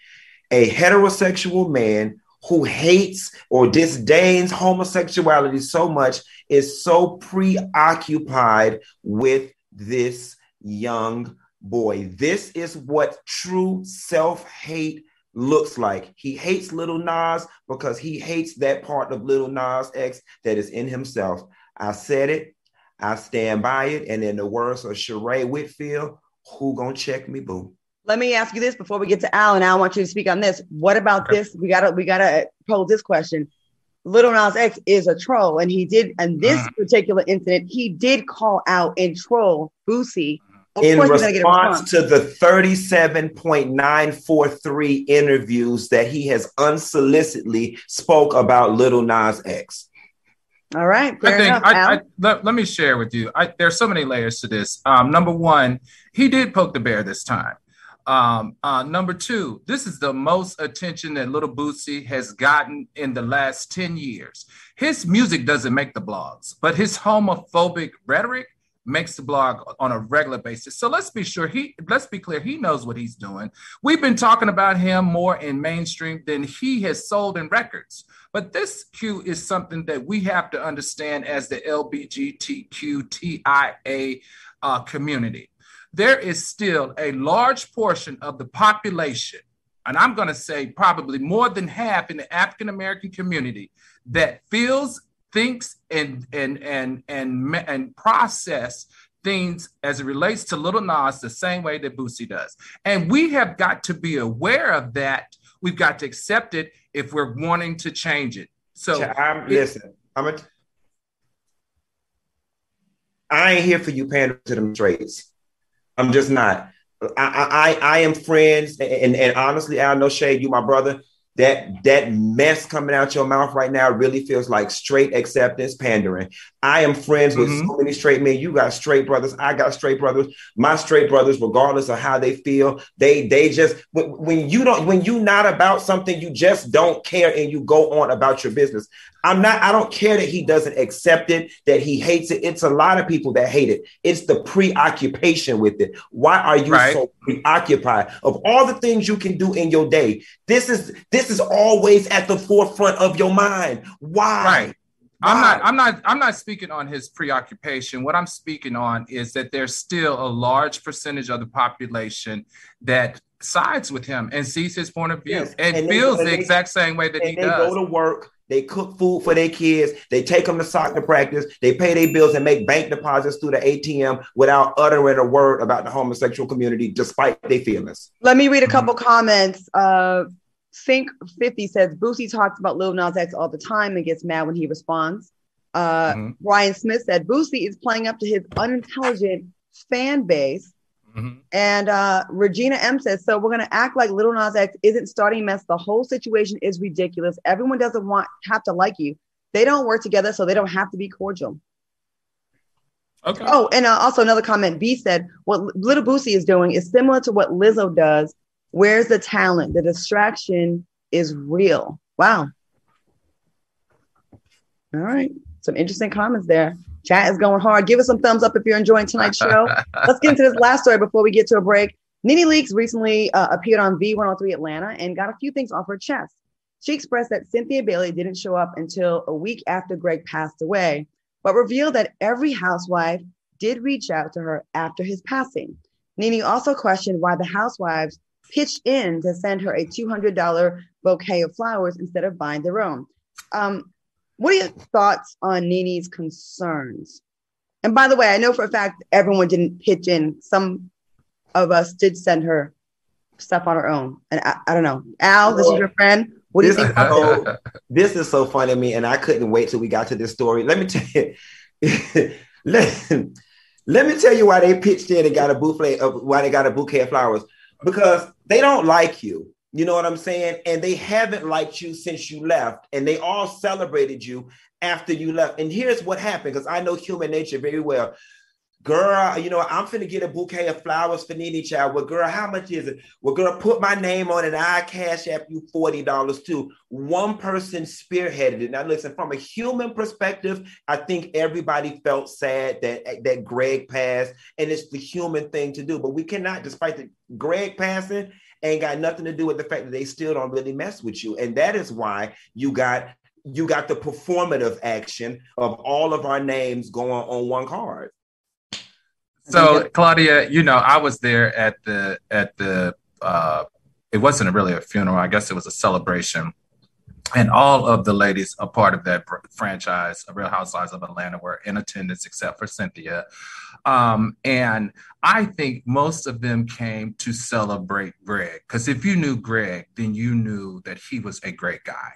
a 0.51 0.69
heterosexual 0.69 1.71
man 1.71 2.19
who 2.47 2.63
hates 2.63 3.35
or 3.49 3.67
disdains 3.67 4.51
homosexuality 4.51 5.59
so 5.59 5.89
much 5.89 6.19
is 6.47 6.83
so 6.83 7.17
preoccupied 7.17 8.79
with 9.03 9.51
this 9.71 10.35
young 10.61 11.35
boy. 11.61 12.09
This 12.15 12.51
is 12.51 12.77
what 12.77 13.17
true 13.25 13.81
self 13.83 14.49
hate 14.49 15.03
looks 15.33 15.77
like. 15.77 16.13
He 16.15 16.35
hates 16.35 16.71
Little 16.71 16.97
Nas 16.97 17.45
because 17.67 17.99
he 17.99 18.19
hates 18.19 18.55
that 18.55 18.83
part 18.83 19.11
of 19.11 19.23
Little 19.23 19.47
Nas 19.47 19.91
X 19.93 20.21
that 20.43 20.57
is 20.57 20.69
in 20.69 20.87
himself. 20.87 21.43
I 21.77 21.91
said 21.91 22.29
it. 22.29 22.55
I 22.99 23.15
stand 23.15 23.61
by 23.61 23.85
it. 23.85 24.07
And 24.07 24.23
in 24.23 24.35
the 24.35 24.45
words 24.45 24.85
of 24.85 24.93
Sheree 24.93 25.47
Whitfield, 25.47 26.17
who 26.57 26.75
gonna 26.75 26.95
check 26.95 27.29
me, 27.29 27.39
boo? 27.39 27.73
Let 28.05 28.19
me 28.19 28.33
ask 28.33 28.55
you 28.55 28.61
this 28.61 28.75
before 28.75 28.97
we 28.97 29.07
get 29.07 29.19
to 29.21 29.35
Alan. 29.35 29.63
I 29.63 29.75
want 29.75 29.95
you 29.95 30.03
to 30.03 30.07
speak 30.07 30.27
on 30.27 30.39
this. 30.39 30.61
What 30.69 30.97
about 30.97 31.29
this? 31.29 31.55
We 31.55 31.67
gotta 31.67 31.91
we 31.91 32.05
gotta 32.05 32.47
pose 32.67 32.87
this 32.87 33.01
question. 33.01 33.47
Little 34.05 34.31
Nas 34.31 34.55
X 34.55 34.79
is 34.85 35.07
a 35.07 35.17
troll, 35.17 35.59
and 35.59 35.69
he 35.69 35.85
did, 35.85 36.13
and 36.17 36.41
this 36.41 36.59
uh-huh. 36.59 36.69
particular 36.77 37.23
incident, 37.27 37.69
he 37.69 37.89
did 37.89 38.27
call 38.27 38.61
out 38.67 38.93
and 38.97 39.15
troll 39.15 39.71
Boosie. 39.87 40.39
Of 40.75 40.83
in 40.83 40.99
response, 40.99 41.33
response 41.33 41.89
to 41.89 42.03
the 42.03 42.19
37.943 42.19 45.09
interviews 45.09 45.89
that 45.89 46.07
he 46.07 46.27
has 46.27 46.53
unsolicitedly 46.57 47.79
spoke 47.87 48.35
about 48.35 48.73
Little 48.73 49.01
Nas 49.01 49.41
X. 49.45 49.88
All 50.75 50.87
right. 50.87 51.17
I 51.23 51.31
think 51.31 51.47
enough, 51.47 51.63
I, 51.65 51.93
I, 51.95 51.99
let, 52.19 52.45
let 52.45 52.53
me 52.53 52.63
share 52.63 52.97
with 52.97 53.13
you. 53.13 53.31
I, 53.33 53.53
there's 53.57 53.77
so 53.77 53.87
many 53.87 54.05
layers 54.05 54.39
to 54.41 54.47
this. 54.47 54.81
Um, 54.85 55.09
number 55.09 55.31
one, 55.31 55.79
he 56.13 56.29
did 56.29 56.53
poke 56.53 56.73
the 56.73 56.79
bear 56.79 57.01
this 57.01 57.23
time. 57.23 57.55
Um, 58.05 58.55
uh, 58.63 58.83
number 58.83 59.13
two, 59.13 59.61
this 59.65 59.85
is 59.87 59.99
the 59.99 60.13
most 60.13 60.59
attention 60.59 61.15
that 61.15 61.29
Little 61.29 61.53
Boosie 61.53 62.05
has 62.05 62.31
gotten 62.31 62.87
in 62.95 63.13
the 63.13 63.21
last 63.21 63.71
10 63.71 63.97
years. 63.97 64.45
His 64.75 65.05
music 65.05 65.45
doesn't 65.45 65.73
make 65.73 65.93
the 65.93 66.01
blogs, 66.01 66.55
but 66.59 66.75
his 66.75 66.97
homophobic 66.97 67.91
rhetoric 68.05 68.47
makes 68.89 69.15
the 69.15 69.21
blog 69.21 69.61
on 69.79 69.91
a 69.91 69.99
regular 69.99 70.37
basis. 70.37 70.77
So 70.77 70.89
let's 70.89 71.11
be 71.11 71.23
sure 71.23 71.47
he 71.47 71.75
let's 71.87 72.07
be 72.07 72.19
clear, 72.19 72.39
he 72.39 72.57
knows 72.57 72.85
what 72.85 72.97
he's 72.97 73.15
doing. 73.15 73.51
We've 73.81 74.01
been 74.01 74.15
talking 74.15 74.49
about 74.49 74.77
him 74.77 75.05
more 75.05 75.37
in 75.37 75.61
mainstream 75.61 76.23
than 76.25 76.43
he 76.43 76.81
has 76.81 77.07
sold 77.07 77.37
in 77.37 77.47
records. 77.49 78.05
But 78.31 78.53
this 78.53 78.85
Q 78.93 79.23
is 79.25 79.43
something 79.45 79.85
that 79.85 80.05
we 80.05 80.21
have 80.21 80.49
to 80.51 80.63
understand 80.63 81.25
as 81.25 81.47
the 81.47 81.57
LBGTQTIA 81.61 84.21
uh, 84.61 84.79
community. 84.81 85.49
There 85.91 86.19
is 86.19 86.47
still 86.47 86.93
a 86.97 87.11
large 87.13 87.73
portion 87.73 88.19
of 88.21 88.37
the 88.37 88.45
population, 88.45 89.39
and 89.85 89.97
I'm 89.97 90.13
going 90.13 90.27
to 90.27 90.35
say 90.35 90.67
probably 90.67 91.17
more 91.17 91.49
than 91.49 91.67
half 91.67 92.11
in 92.11 92.17
the 92.17 92.31
African 92.31 92.69
American 92.69 93.09
community, 93.09 93.71
that 94.05 94.41
feels, 94.51 95.01
thinks, 95.31 95.77
and 95.89 96.25
and 96.31 96.61
and 96.63 97.03
and 97.07 97.55
and 97.55 97.95
process 97.95 98.85
things 99.23 99.69
as 99.83 99.99
it 99.99 100.05
relates 100.05 100.45
to 100.45 100.55
Little 100.55 100.81
Nas 100.81 101.19
the 101.19 101.29
same 101.29 101.63
way 101.63 101.77
that 101.79 101.97
Boosie 101.97 102.27
does. 102.27 102.55
And 102.85 103.11
we 103.11 103.31
have 103.31 103.57
got 103.57 103.83
to 103.85 103.93
be 103.93 104.17
aware 104.17 104.71
of 104.71 104.93
that. 104.93 105.35
We've 105.61 105.75
got 105.75 105.99
to 105.99 106.05
accept 106.05 106.53
it 106.53 106.71
if 106.93 107.13
we're 107.13 107.35
wanting 107.35 107.77
to 107.77 107.91
change 107.91 108.37
it. 108.37 108.49
So 108.73 109.03
I'm 109.03 109.43
it, 109.43 109.49
listen, 109.49 109.93
I'm 110.15 110.27
a 110.27 110.37
I 113.29 113.53
ain't 113.53 113.65
here 113.65 113.79
for 113.79 113.91
you 113.91 114.07
pandering 114.07 114.39
to 114.45 114.55
them 114.55 114.73
trades. 114.73 115.31
I'm 115.97 116.11
just 116.11 116.31
not. 116.31 116.69
I, 117.17 117.77
I 117.79 117.79
I 117.81 117.97
am 117.99 118.13
friends, 118.13 118.79
and, 118.79 119.15
and 119.15 119.35
honestly, 119.35 119.81
I 119.81 119.93
know 119.95 120.09
Shade, 120.09 120.41
you 120.41 120.49
my 120.49 120.65
brother. 120.65 121.01
That 121.39 121.85
that 121.85 122.11
mess 122.11 122.65
coming 122.65 122.93
out 122.93 123.15
your 123.15 123.25
mouth 123.25 123.53
right 123.53 123.71
now 123.71 123.89
really 123.89 124.25
feels 124.25 124.49
like 124.49 124.69
straight 124.69 125.15
acceptance 125.15 125.73
pandering. 125.73 126.29
I 126.61 126.81
am 126.81 126.93
friends 126.93 127.37
with 127.37 127.47
mm-hmm. 127.47 127.65
so 127.65 127.77
many 127.77 127.93
straight 127.93 128.21
men. 128.21 128.37
You 128.37 128.51
got 128.51 128.73
straight 128.73 129.07
brothers. 129.07 129.35
I 129.39 129.53
got 129.53 129.73
straight 129.73 130.01
brothers. 130.01 130.27
My 130.57 130.75
straight 130.75 131.07
brothers, 131.07 131.39
regardless 131.39 131.87
of 131.87 131.97
how 131.97 132.19
they 132.19 132.35
feel, 132.35 132.81
they 132.97 133.29
they 133.29 133.51
just 133.51 133.77
when 133.93 134.49
you 134.49 134.65
don't 134.65 134.85
when 134.85 135.05
you 135.05 135.21
not 135.21 135.45
about 135.45 135.81
something, 135.81 136.19
you 136.19 136.29
just 136.29 136.73
don't 136.73 137.05
care 137.05 137.33
and 137.33 137.49
you 137.49 137.61
go 137.61 138.01
on 138.01 138.11
about 138.11 138.43
your 138.43 138.51
business. 138.51 138.89
I'm 139.23 139.41
not, 139.41 139.61
I 139.61 139.71
don't 139.71 139.91
care 139.91 140.17
that 140.17 140.29
he 140.29 140.45
doesn't 140.45 140.77
accept 140.77 141.29
it, 141.29 141.51
that 141.65 141.81
he 141.81 141.99
hates 141.99 142.31
it. 142.31 142.43
It's 142.43 142.63
a 142.63 142.69
lot 142.69 142.99
of 142.99 143.07
people 143.07 143.33
that 143.33 143.49
hate 143.49 143.69
it. 143.69 143.83
It's 144.03 144.25
the 144.25 144.41
preoccupation 144.43 145.59
with 145.59 145.81
it. 145.81 145.97
Why 146.11 146.39
are 146.39 146.57
you 146.57 146.71
right. 146.71 146.93
so 146.93 147.11
preoccupied 147.21 148.13
of 148.23 148.41
all 148.45 148.65
the 148.65 148.75
things 148.75 149.07
you 149.07 149.17
can 149.17 149.37
do 149.37 149.53
in 149.53 149.71
your 149.71 149.89
day? 149.89 150.23
This 150.47 150.69
is 150.69 150.95
this 151.11 151.28
is 151.29 151.39
always 151.39 152.07
at 152.07 152.27
the 152.27 152.37
forefront 152.37 152.97
of 152.97 153.17
your 153.17 153.33
mind. 153.33 153.83
Why? 153.99 154.43
Right. 154.45 154.75
I'm 155.21 155.41
not 155.41 155.61
I'm 155.65 155.75
not 155.75 156.01
I'm 156.05 156.19
not 156.19 156.35
speaking 156.35 156.71
on 156.71 156.87
his 156.87 157.09
preoccupation. 157.09 158.03
What 158.03 158.15
I'm 158.15 158.27
speaking 158.27 158.77
on 158.77 159.05
is 159.09 159.33
that 159.33 159.51
there's 159.51 159.75
still 159.75 160.17
a 160.17 160.29
large 160.29 160.81
percentage 160.81 161.29
of 161.29 161.41
the 161.41 161.45
population 161.45 162.45
that 162.83 163.19
sides 163.41 163.91
with 163.91 164.05
him 164.05 164.29
and 164.31 164.47
sees 164.47 164.75
his 164.75 164.91
point 164.91 165.11
of 165.11 165.23
view 165.23 165.35
yes. 165.35 165.55
and, 165.59 165.75
and, 165.75 165.89
feels 165.89 166.17
they, 166.17 166.23
the 166.23 166.29
they, 166.29 166.37
exact 166.37 166.69
same 166.69 166.95
way 166.95 167.09
that 167.09 167.25
he 167.25 167.35
they 167.35 167.41
does. 167.41 167.73
Go 167.73 167.85
to 167.85 167.91
work 167.91 168.31
they 168.49 168.63
cook 168.63 168.97
food 168.97 169.23
for 169.23 169.33
their 169.33 169.49
kids. 169.49 169.93
They 170.09 170.23
take 170.23 170.45
them 170.45 170.57
to 170.57 170.63
soccer 170.63 171.01
practice. 171.01 171.45
They 171.61 171.75
pay 171.75 171.93
their 171.93 172.11
bills 172.11 172.33
and 172.33 172.43
make 172.43 172.65
bank 172.67 172.89
deposits 172.89 173.37
through 173.37 173.51
the 173.51 173.59
ATM 173.59 174.25
without 174.35 174.73
uttering 174.77 175.19
a 175.19 175.23
word 175.23 175.61
about 175.61 175.85
the 175.85 175.91
homosexual 175.91 176.49
community, 176.49 176.91
despite 176.91 177.41
their 177.43 177.59
feelings. 177.59 178.11
Let 178.21 178.35
me 178.37 178.47
read 178.47 178.63
a 178.63 178.67
couple 178.67 178.95
mm-hmm. 178.95 179.05
comments. 179.05 179.69
Uh, 179.73 180.25
Think 180.73 181.09
50 181.39 181.67
says 181.67 181.95
Boosie 181.95 182.31
talks 182.31 182.59
about 182.59 182.77
Lil 182.77 182.93
Nas 182.93 183.17
X 183.17 183.33
all 183.33 183.49
the 183.49 183.57
time 183.57 183.95
and 183.95 184.05
gets 184.05 184.23
mad 184.23 184.43
when 184.43 184.55
he 184.55 184.67
responds. 184.67 185.31
Uh, 185.73 186.13
mm-hmm. 186.13 186.47
Ryan 186.47 186.73
Smith 186.73 187.03
said 187.03 187.27
Boosie 187.27 187.67
is 187.67 187.75
playing 187.77 188.07
up 188.07 188.19
to 188.19 188.27
his 188.27 188.43
unintelligent 188.57 189.45
fan 189.89 190.23
base 190.23 190.73
Mm-hmm. 191.15 191.39
And 191.51 191.89
uh, 191.89 192.23
Regina 192.29 192.75
M 192.75 192.99
says, 192.99 193.23
so 193.23 193.37
we're 193.37 193.49
going 193.49 193.65
to 193.65 193.73
act 193.73 193.97
like 193.97 194.09
Little 194.11 194.33
Nas 194.33 194.55
X 194.55 194.75
isn't 194.83 195.07
starting 195.07 195.45
mess. 195.45 195.63
The 195.65 195.77
whole 195.77 196.03
situation 196.03 196.57
is 196.61 196.79
ridiculous. 196.79 197.37
Everyone 197.45 197.77
doesn't 197.77 198.05
want 198.05 198.27
have 198.45 198.63
to 198.63 198.73
like 198.73 198.95
you. 198.99 199.17
They 199.53 199.65
don't 199.65 199.85
work 199.85 200.03
together, 200.03 200.31
so 200.31 200.45
they 200.45 200.53
don't 200.53 200.69
have 200.69 200.91
to 200.91 200.97
be 200.97 201.09
cordial. 201.09 201.59
Okay. 203.25 203.43
Oh, 203.47 203.67
and 203.73 203.85
uh, 203.85 203.97
also 203.99 204.21
another 204.21 204.41
comment. 204.41 204.79
B 204.79 204.95
said, 204.95 205.27
what 205.45 205.75
Little 205.75 206.03
Boosie 206.03 206.35
is 206.35 206.45
doing 206.45 206.71
is 206.71 206.91
similar 206.91 207.19
to 207.21 207.31
what 207.31 207.49
Lizzo 207.49 207.93
does. 207.93 208.33
Where's 208.71 209.07
the 209.07 209.19
talent? 209.19 209.73
The 209.73 209.81
distraction 209.81 210.85
is 211.11 211.33
real. 211.35 211.99
Wow. 212.17 212.49
All 214.93 214.99
right. 214.99 215.31
Some 215.61 215.75
interesting 215.75 216.09
comments 216.09 216.47
there. 216.47 216.75
Chat 217.05 217.31
is 217.31 217.37
going 217.37 217.61
hard. 217.61 217.87
Give 217.87 217.99
us 217.99 218.07
some 218.07 218.19
thumbs 218.19 218.43
up 218.43 218.55
if 218.55 218.63
you're 218.65 218.77
enjoying 218.77 219.05
tonight's 219.05 219.37
show. 219.37 219.67
Let's 220.07 220.19
get 220.19 220.31
into 220.31 220.43
this 220.43 220.55
last 220.55 220.83
story 220.83 220.97
before 220.97 221.23
we 221.23 221.31
get 221.31 221.47
to 221.47 221.57
a 221.57 221.61
break. 221.61 221.95
NeNe 222.23 222.47
Leakes 222.47 222.73
recently 222.73 223.31
uh, 223.31 223.47
appeared 223.47 223.79
on 223.79 223.97
V103 223.97 224.53
Atlanta 224.53 224.87
and 224.99 225.15
got 225.15 225.29
a 225.29 225.37
few 225.39 225.51
things 225.51 225.71
off 225.71 225.87
her 225.87 225.97
chest. 225.97 226.35
She 226.81 226.93
expressed 226.93 227.29
that 227.29 227.47
Cynthia 227.47 227.83
Bailey 227.83 228.11
didn't 228.11 228.37
show 228.37 228.55
up 228.55 228.73
until 228.77 229.23
a 229.27 229.33
week 229.33 229.63
after 229.67 229.95
Greg 229.95 230.25
passed 230.25 230.61
away, 230.61 231.07
but 231.43 231.55
revealed 231.55 231.95
that 231.95 232.13
every 232.19 232.51
housewife 232.51 233.21
did 233.59 233.81
reach 233.83 234.09
out 234.09 234.33
to 234.33 234.39
her 234.39 234.65
after 234.73 235.03
his 235.03 235.21
passing. 235.21 235.77
NeNe 236.17 236.41
also 236.41 236.73
questioned 236.73 237.21
why 237.21 237.35
the 237.35 237.45
housewives 237.45 238.19
pitched 238.49 238.81
in 238.85 239.21
to 239.21 239.33
send 239.33 239.61
her 239.61 239.75
a 239.75 239.85
$200 239.85 240.81
bouquet 241.03 241.41
of 241.41 241.55
flowers 241.55 241.97
instead 241.97 242.23
of 242.23 242.37
buying 242.37 242.61
their 242.61 242.81
own. 242.81 243.05
Um, 243.51 243.91
what 244.37 244.53
are 244.53 244.57
your 244.57 244.67
thoughts 244.67 245.37
on 245.41 245.67
NeNe's 245.67 246.07
concerns? 246.07 247.21
And 247.83 247.95
by 247.95 248.07
the 248.07 248.15
way, 248.15 248.33
I 248.33 248.37
know 248.37 248.53
for 248.53 248.65
a 248.65 248.69
fact 248.69 249.03
everyone 249.11 249.47
didn't 249.47 249.81
pitch 249.81 250.07
in. 250.07 250.41
Some 250.41 250.89
of 251.55 251.71
us 251.71 251.93
did 251.93 252.17
send 252.17 252.43
her 252.43 252.73
stuff 253.37 253.67
on 253.67 253.75
her 253.75 253.87
own. 253.87 254.17
And 254.31 254.41
I, 254.41 254.57
I 254.67 254.73
don't 254.73 254.83
know. 254.83 255.03
Al, 255.19 255.55
this 255.55 255.67
is 255.67 255.79
your 255.79 255.89
friend. 255.89 256.33
What 256.51 256.63
do 256.63 256.69
this, 256.69 256.77
you 256.77 256.85
think? 256.85 256.95
Oh, 256.97 257.57
this 257.89 258.15
is 258.15 258.29
so 258.29 258.45
funny 258.45 258.73
to 258.73 258.79
me, 258.79 258.93
and 258.93 259.05
I 259.05 259.17
couldn't 259.17 259.51
wait 259.51 259.69
till 259.69 259.79
we 259.79 259.87
got 259.87 260.07
to 260.07 260.15
this 260.15 260.31
story. 260.31 260.63
Let 260.63 260.79
me 260.79 260.85
tell 260.87 261.03
you. 261.13 261.35
let, 262.65 263.11
let 263.87 264.07
me 264.07 264.19
tell 264.19 264.33
you 264.33 264.45
why 264.45 264.59
they 264.59 264.79
pitched 264.79 265.11
in 265.11 265.25
and 265.25 265.35
got 265.35 265.51
a 265.51 265.55
bouquet 265.55 265.99
of 265.99 266.21
why 266.23 266.41
they 266.41 266.49
got 266.49 266.65
a 266.65 266.71
bouquet 266.71 267.01
of 267.01 267.09
flowers 267.09 267.43
because 267.83 268.31
they 268.45 268.61
don't 268.61 268.85
like 268.85 269.23
you. 269.23 269.53
You 269.71 269.85
know 269.85 269.93
what 269.93 270.05
I'm 270.05 270.17
saying? 270.17 270.61
And 270.65 270.81
they 270.81 270.95
haven't 270.95 271.47
liked 271.47 271.79
you 271.81 271.93
since 271.93 272.31
you 272.31 272.45
left, 272.45 272.87
and 272.91 273.07
they 273.07 273.19
all 273.19 273.47
celebrated 273.47 274.25
you 274.25 274.49
after 274.81 275.13
you 275.13 275.31
left. 275.31 275.59
And 275.59 275.71
here's 275.71 276.03
what 276.03 276.19
happened 276.19 276.53
because 276.53 276.67
I 276.67 276.81
know 276.81 276.95
human 276.95 277.31
nature 277.31 277.59
very 277.59 277.79
well. 277.79 278.15
Girl, 278.81 279.37
you 279.37 279.49
know, 279.49 279.59
I'm 279.59 279.85
finna 279.87 280.07
get 280.07 280.23
a 280.23 280.27
bouquet 280.29 280.67
of 280.67 280.81
flowers 280.81 281.25
for 281.25 281.33
NeNe 281.33 281.65
Child. 281.65 281.95
Well, 281.95 282.05
girl, 282.05 282.29
how 282.29 282.49
much 282.49 282.71
is 282.71 282.87
it? 282.87 282.99
Well, 283.21 283.35
girl, 283.35 283.57
put 283.59 283.81
my 283.81 283.93
name 283.93 284.31
on 284.31 284.45
it. 284.45 284.53
I 284.53 284.81
cash 284.81 285.27
app 285.27 285.47
you 285.49 285.67
$40 285.75 286.45
too. 286.45 286.71
One 286.87 287.37
person 287.37 287.83
spearheaded 287.83 288.61
it. 288.61 288.71
Now, 288.71 288.85
listen, 288.85 289.13
from 289.15 289.33
a 289.33 289.35
human 289.35 289.93
perspective, 289.93 290.65
I 290.87 290.95
think 290.95 291.31
everybody 291.33 291.99
felt 292.05 292.29
sad 292.29 292.81
that, 292.81 293.03
that 293.25 293.43
Greg 293.43 293.89
passed, 293.89 294.33
and 294.57 294.71
it's 294.71 294.89
the 294.89 294.97
human 294.97 295.49
thing 295.49 295.73
to 295.73 295.83
do. 295.83 295.99
But 295.99 296.13
we 296.13 296.23
cannot, 296.23 296.63
despite 296.63 296.95
the 296.95 297.09
Greg 297.37 297.75
passing, 297.75 298.31
ain't 298.63 298.79
got 298.81 298.99
nothing 298.99 299.25
to 299.25 299.33
do 299.33 299.45
with 299.45 299.57
the 299.57 299.65
fact 299.65 299.85
that 299.85 299.91
they 299.91 300.05
still 300.05 300.33
don't 300.33 300.51
really 300.51 300.73
mess 300.73 301.03
with 301.03 301.21
you. 301.21 301.37
And 301.37 301.53
that 301.57 301.75
is 301.75 301.91
why 301.91 302.33
you 302.53 302.71
got 302.71 303.09
you 303.45 303.67
got 303.67 303.87
the 303.87 303.95
performative 303.95 304.79
action 304.83 305.39
of 305.57 305.73
all 305.79 306.13
of 306.13 306.25
our 306.25 306.39
names 306.39 306.89
going 306.89 307.11
on 307.11 307.47
one 307.47 307.65
card. 307.65 308.11
So 309.49 309.89
Claudia, 309.89 310.49
you 310.49 310.63
know, 310.63 310.77
I 310.77 310.97
was 310.97 311.19
there 311.19 311.55
at 311.55 311.75
the 311.85 312.19
at 312.29 312.55
the 312.57 312.95
uh 313.21 313.65
it 314.11 314.17
wasn't 314.17 314.53
really 314.53 314.73
a 314.73 314.81
funeral, 314.81 315.17
I 315.17 315.27
guess 315.27 315.51
it 315.51 315.53
was 315.53 315.67
a 315.67 315.71
celebration. 315.71 316.53
And 317.35 317.51
all 317.51 317.85
of 317.85 318.05
the 318.05 318.13
ladies 318.13 318.55
a 318.57 318.65
part 318.65 318.95
of 318.95 319.03
that 319.03 319.23
franchise, 319.51 320.25
Real 320.33 320.47
Housewives 320.47 320.93
of 320.93 321.03
Atlanta, 321.03 321.37
were 321.37 321.61
in 321.63 321.77
attendance 321.77 322.25
except 322.25 322.57
for 322.57 322.65
Cynthia. 322.65 323.25
Um, 323.85 324.35
and 324.43 324.91
I 325.21 325.45
think 325.45 325.83
most 325.85 326.25
of 326.25 326.41
them 326.41 326.65
came 326.65 327.13
to 327.19 327.31
celebrate 327.31 328.13
Greg 328.25 328.61
because 328.67 328.87
if 328.87 329.05
you 329.05 329.15
knew 329.15 329.37
Greg, 329.37 329.85
then 329.95 330.15
you 330.15 330.33
knew 330.33 330.81
that 330.85 330.99
he 331.09 331.19
was 331.19 331.39
a 331.43 331.51
great 331.51 331.83
guy. 331.83 332.13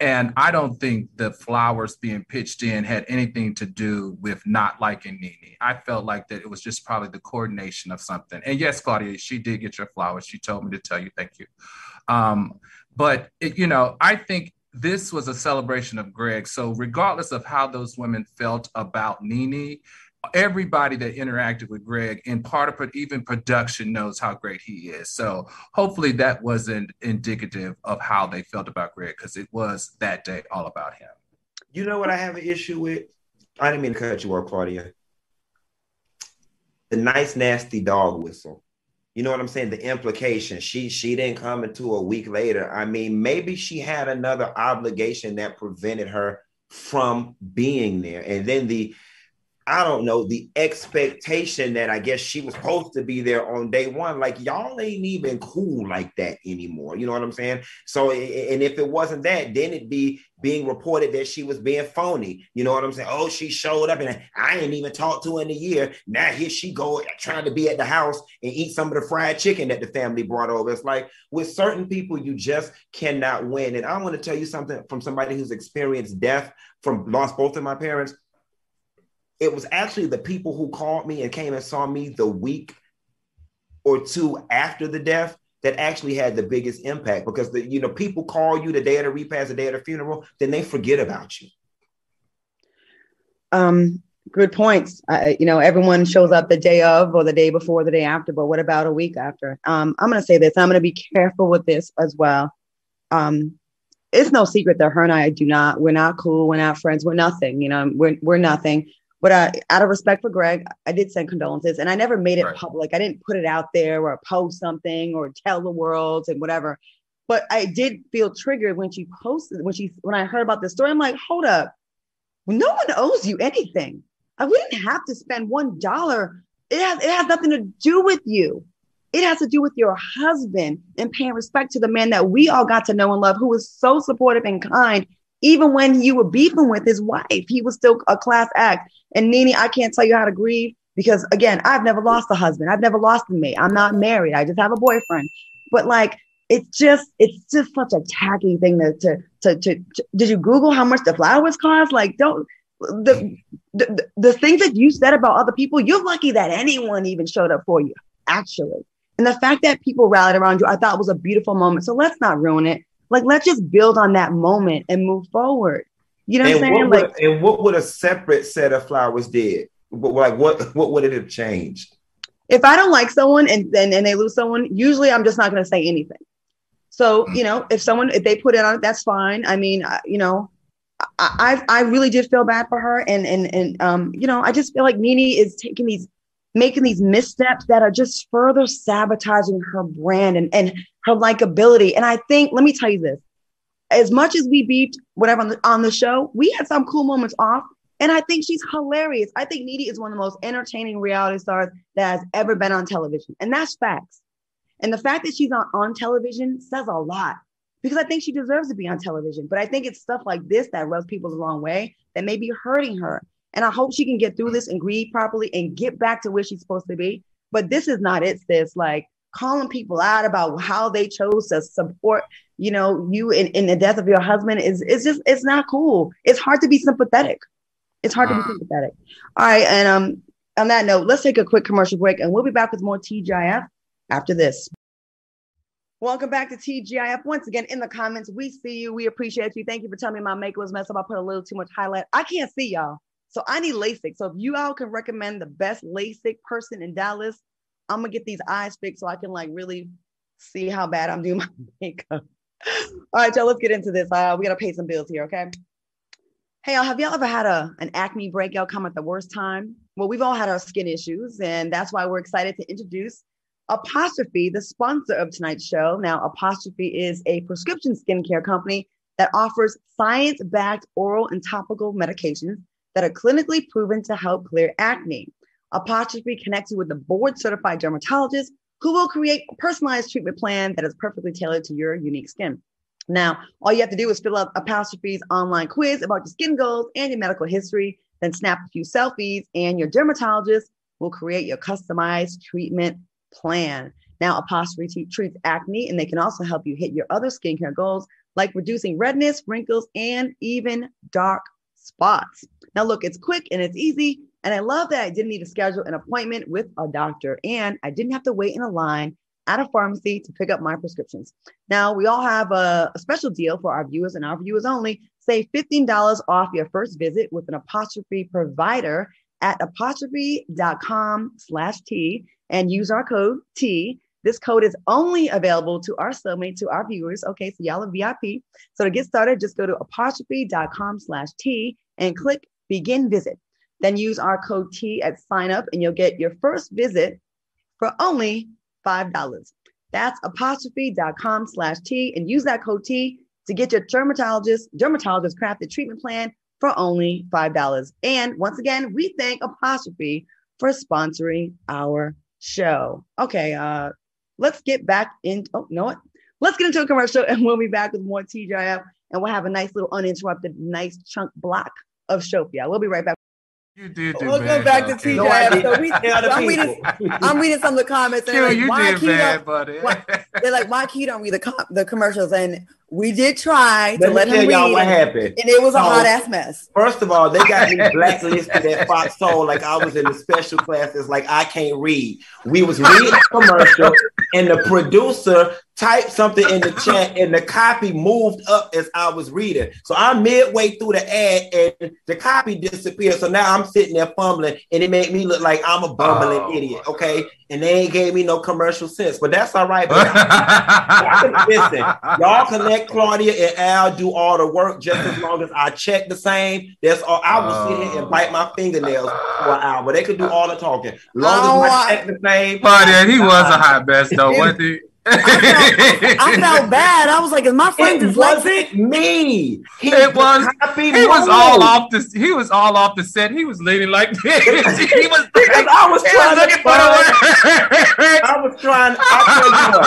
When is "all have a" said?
312.06-312.90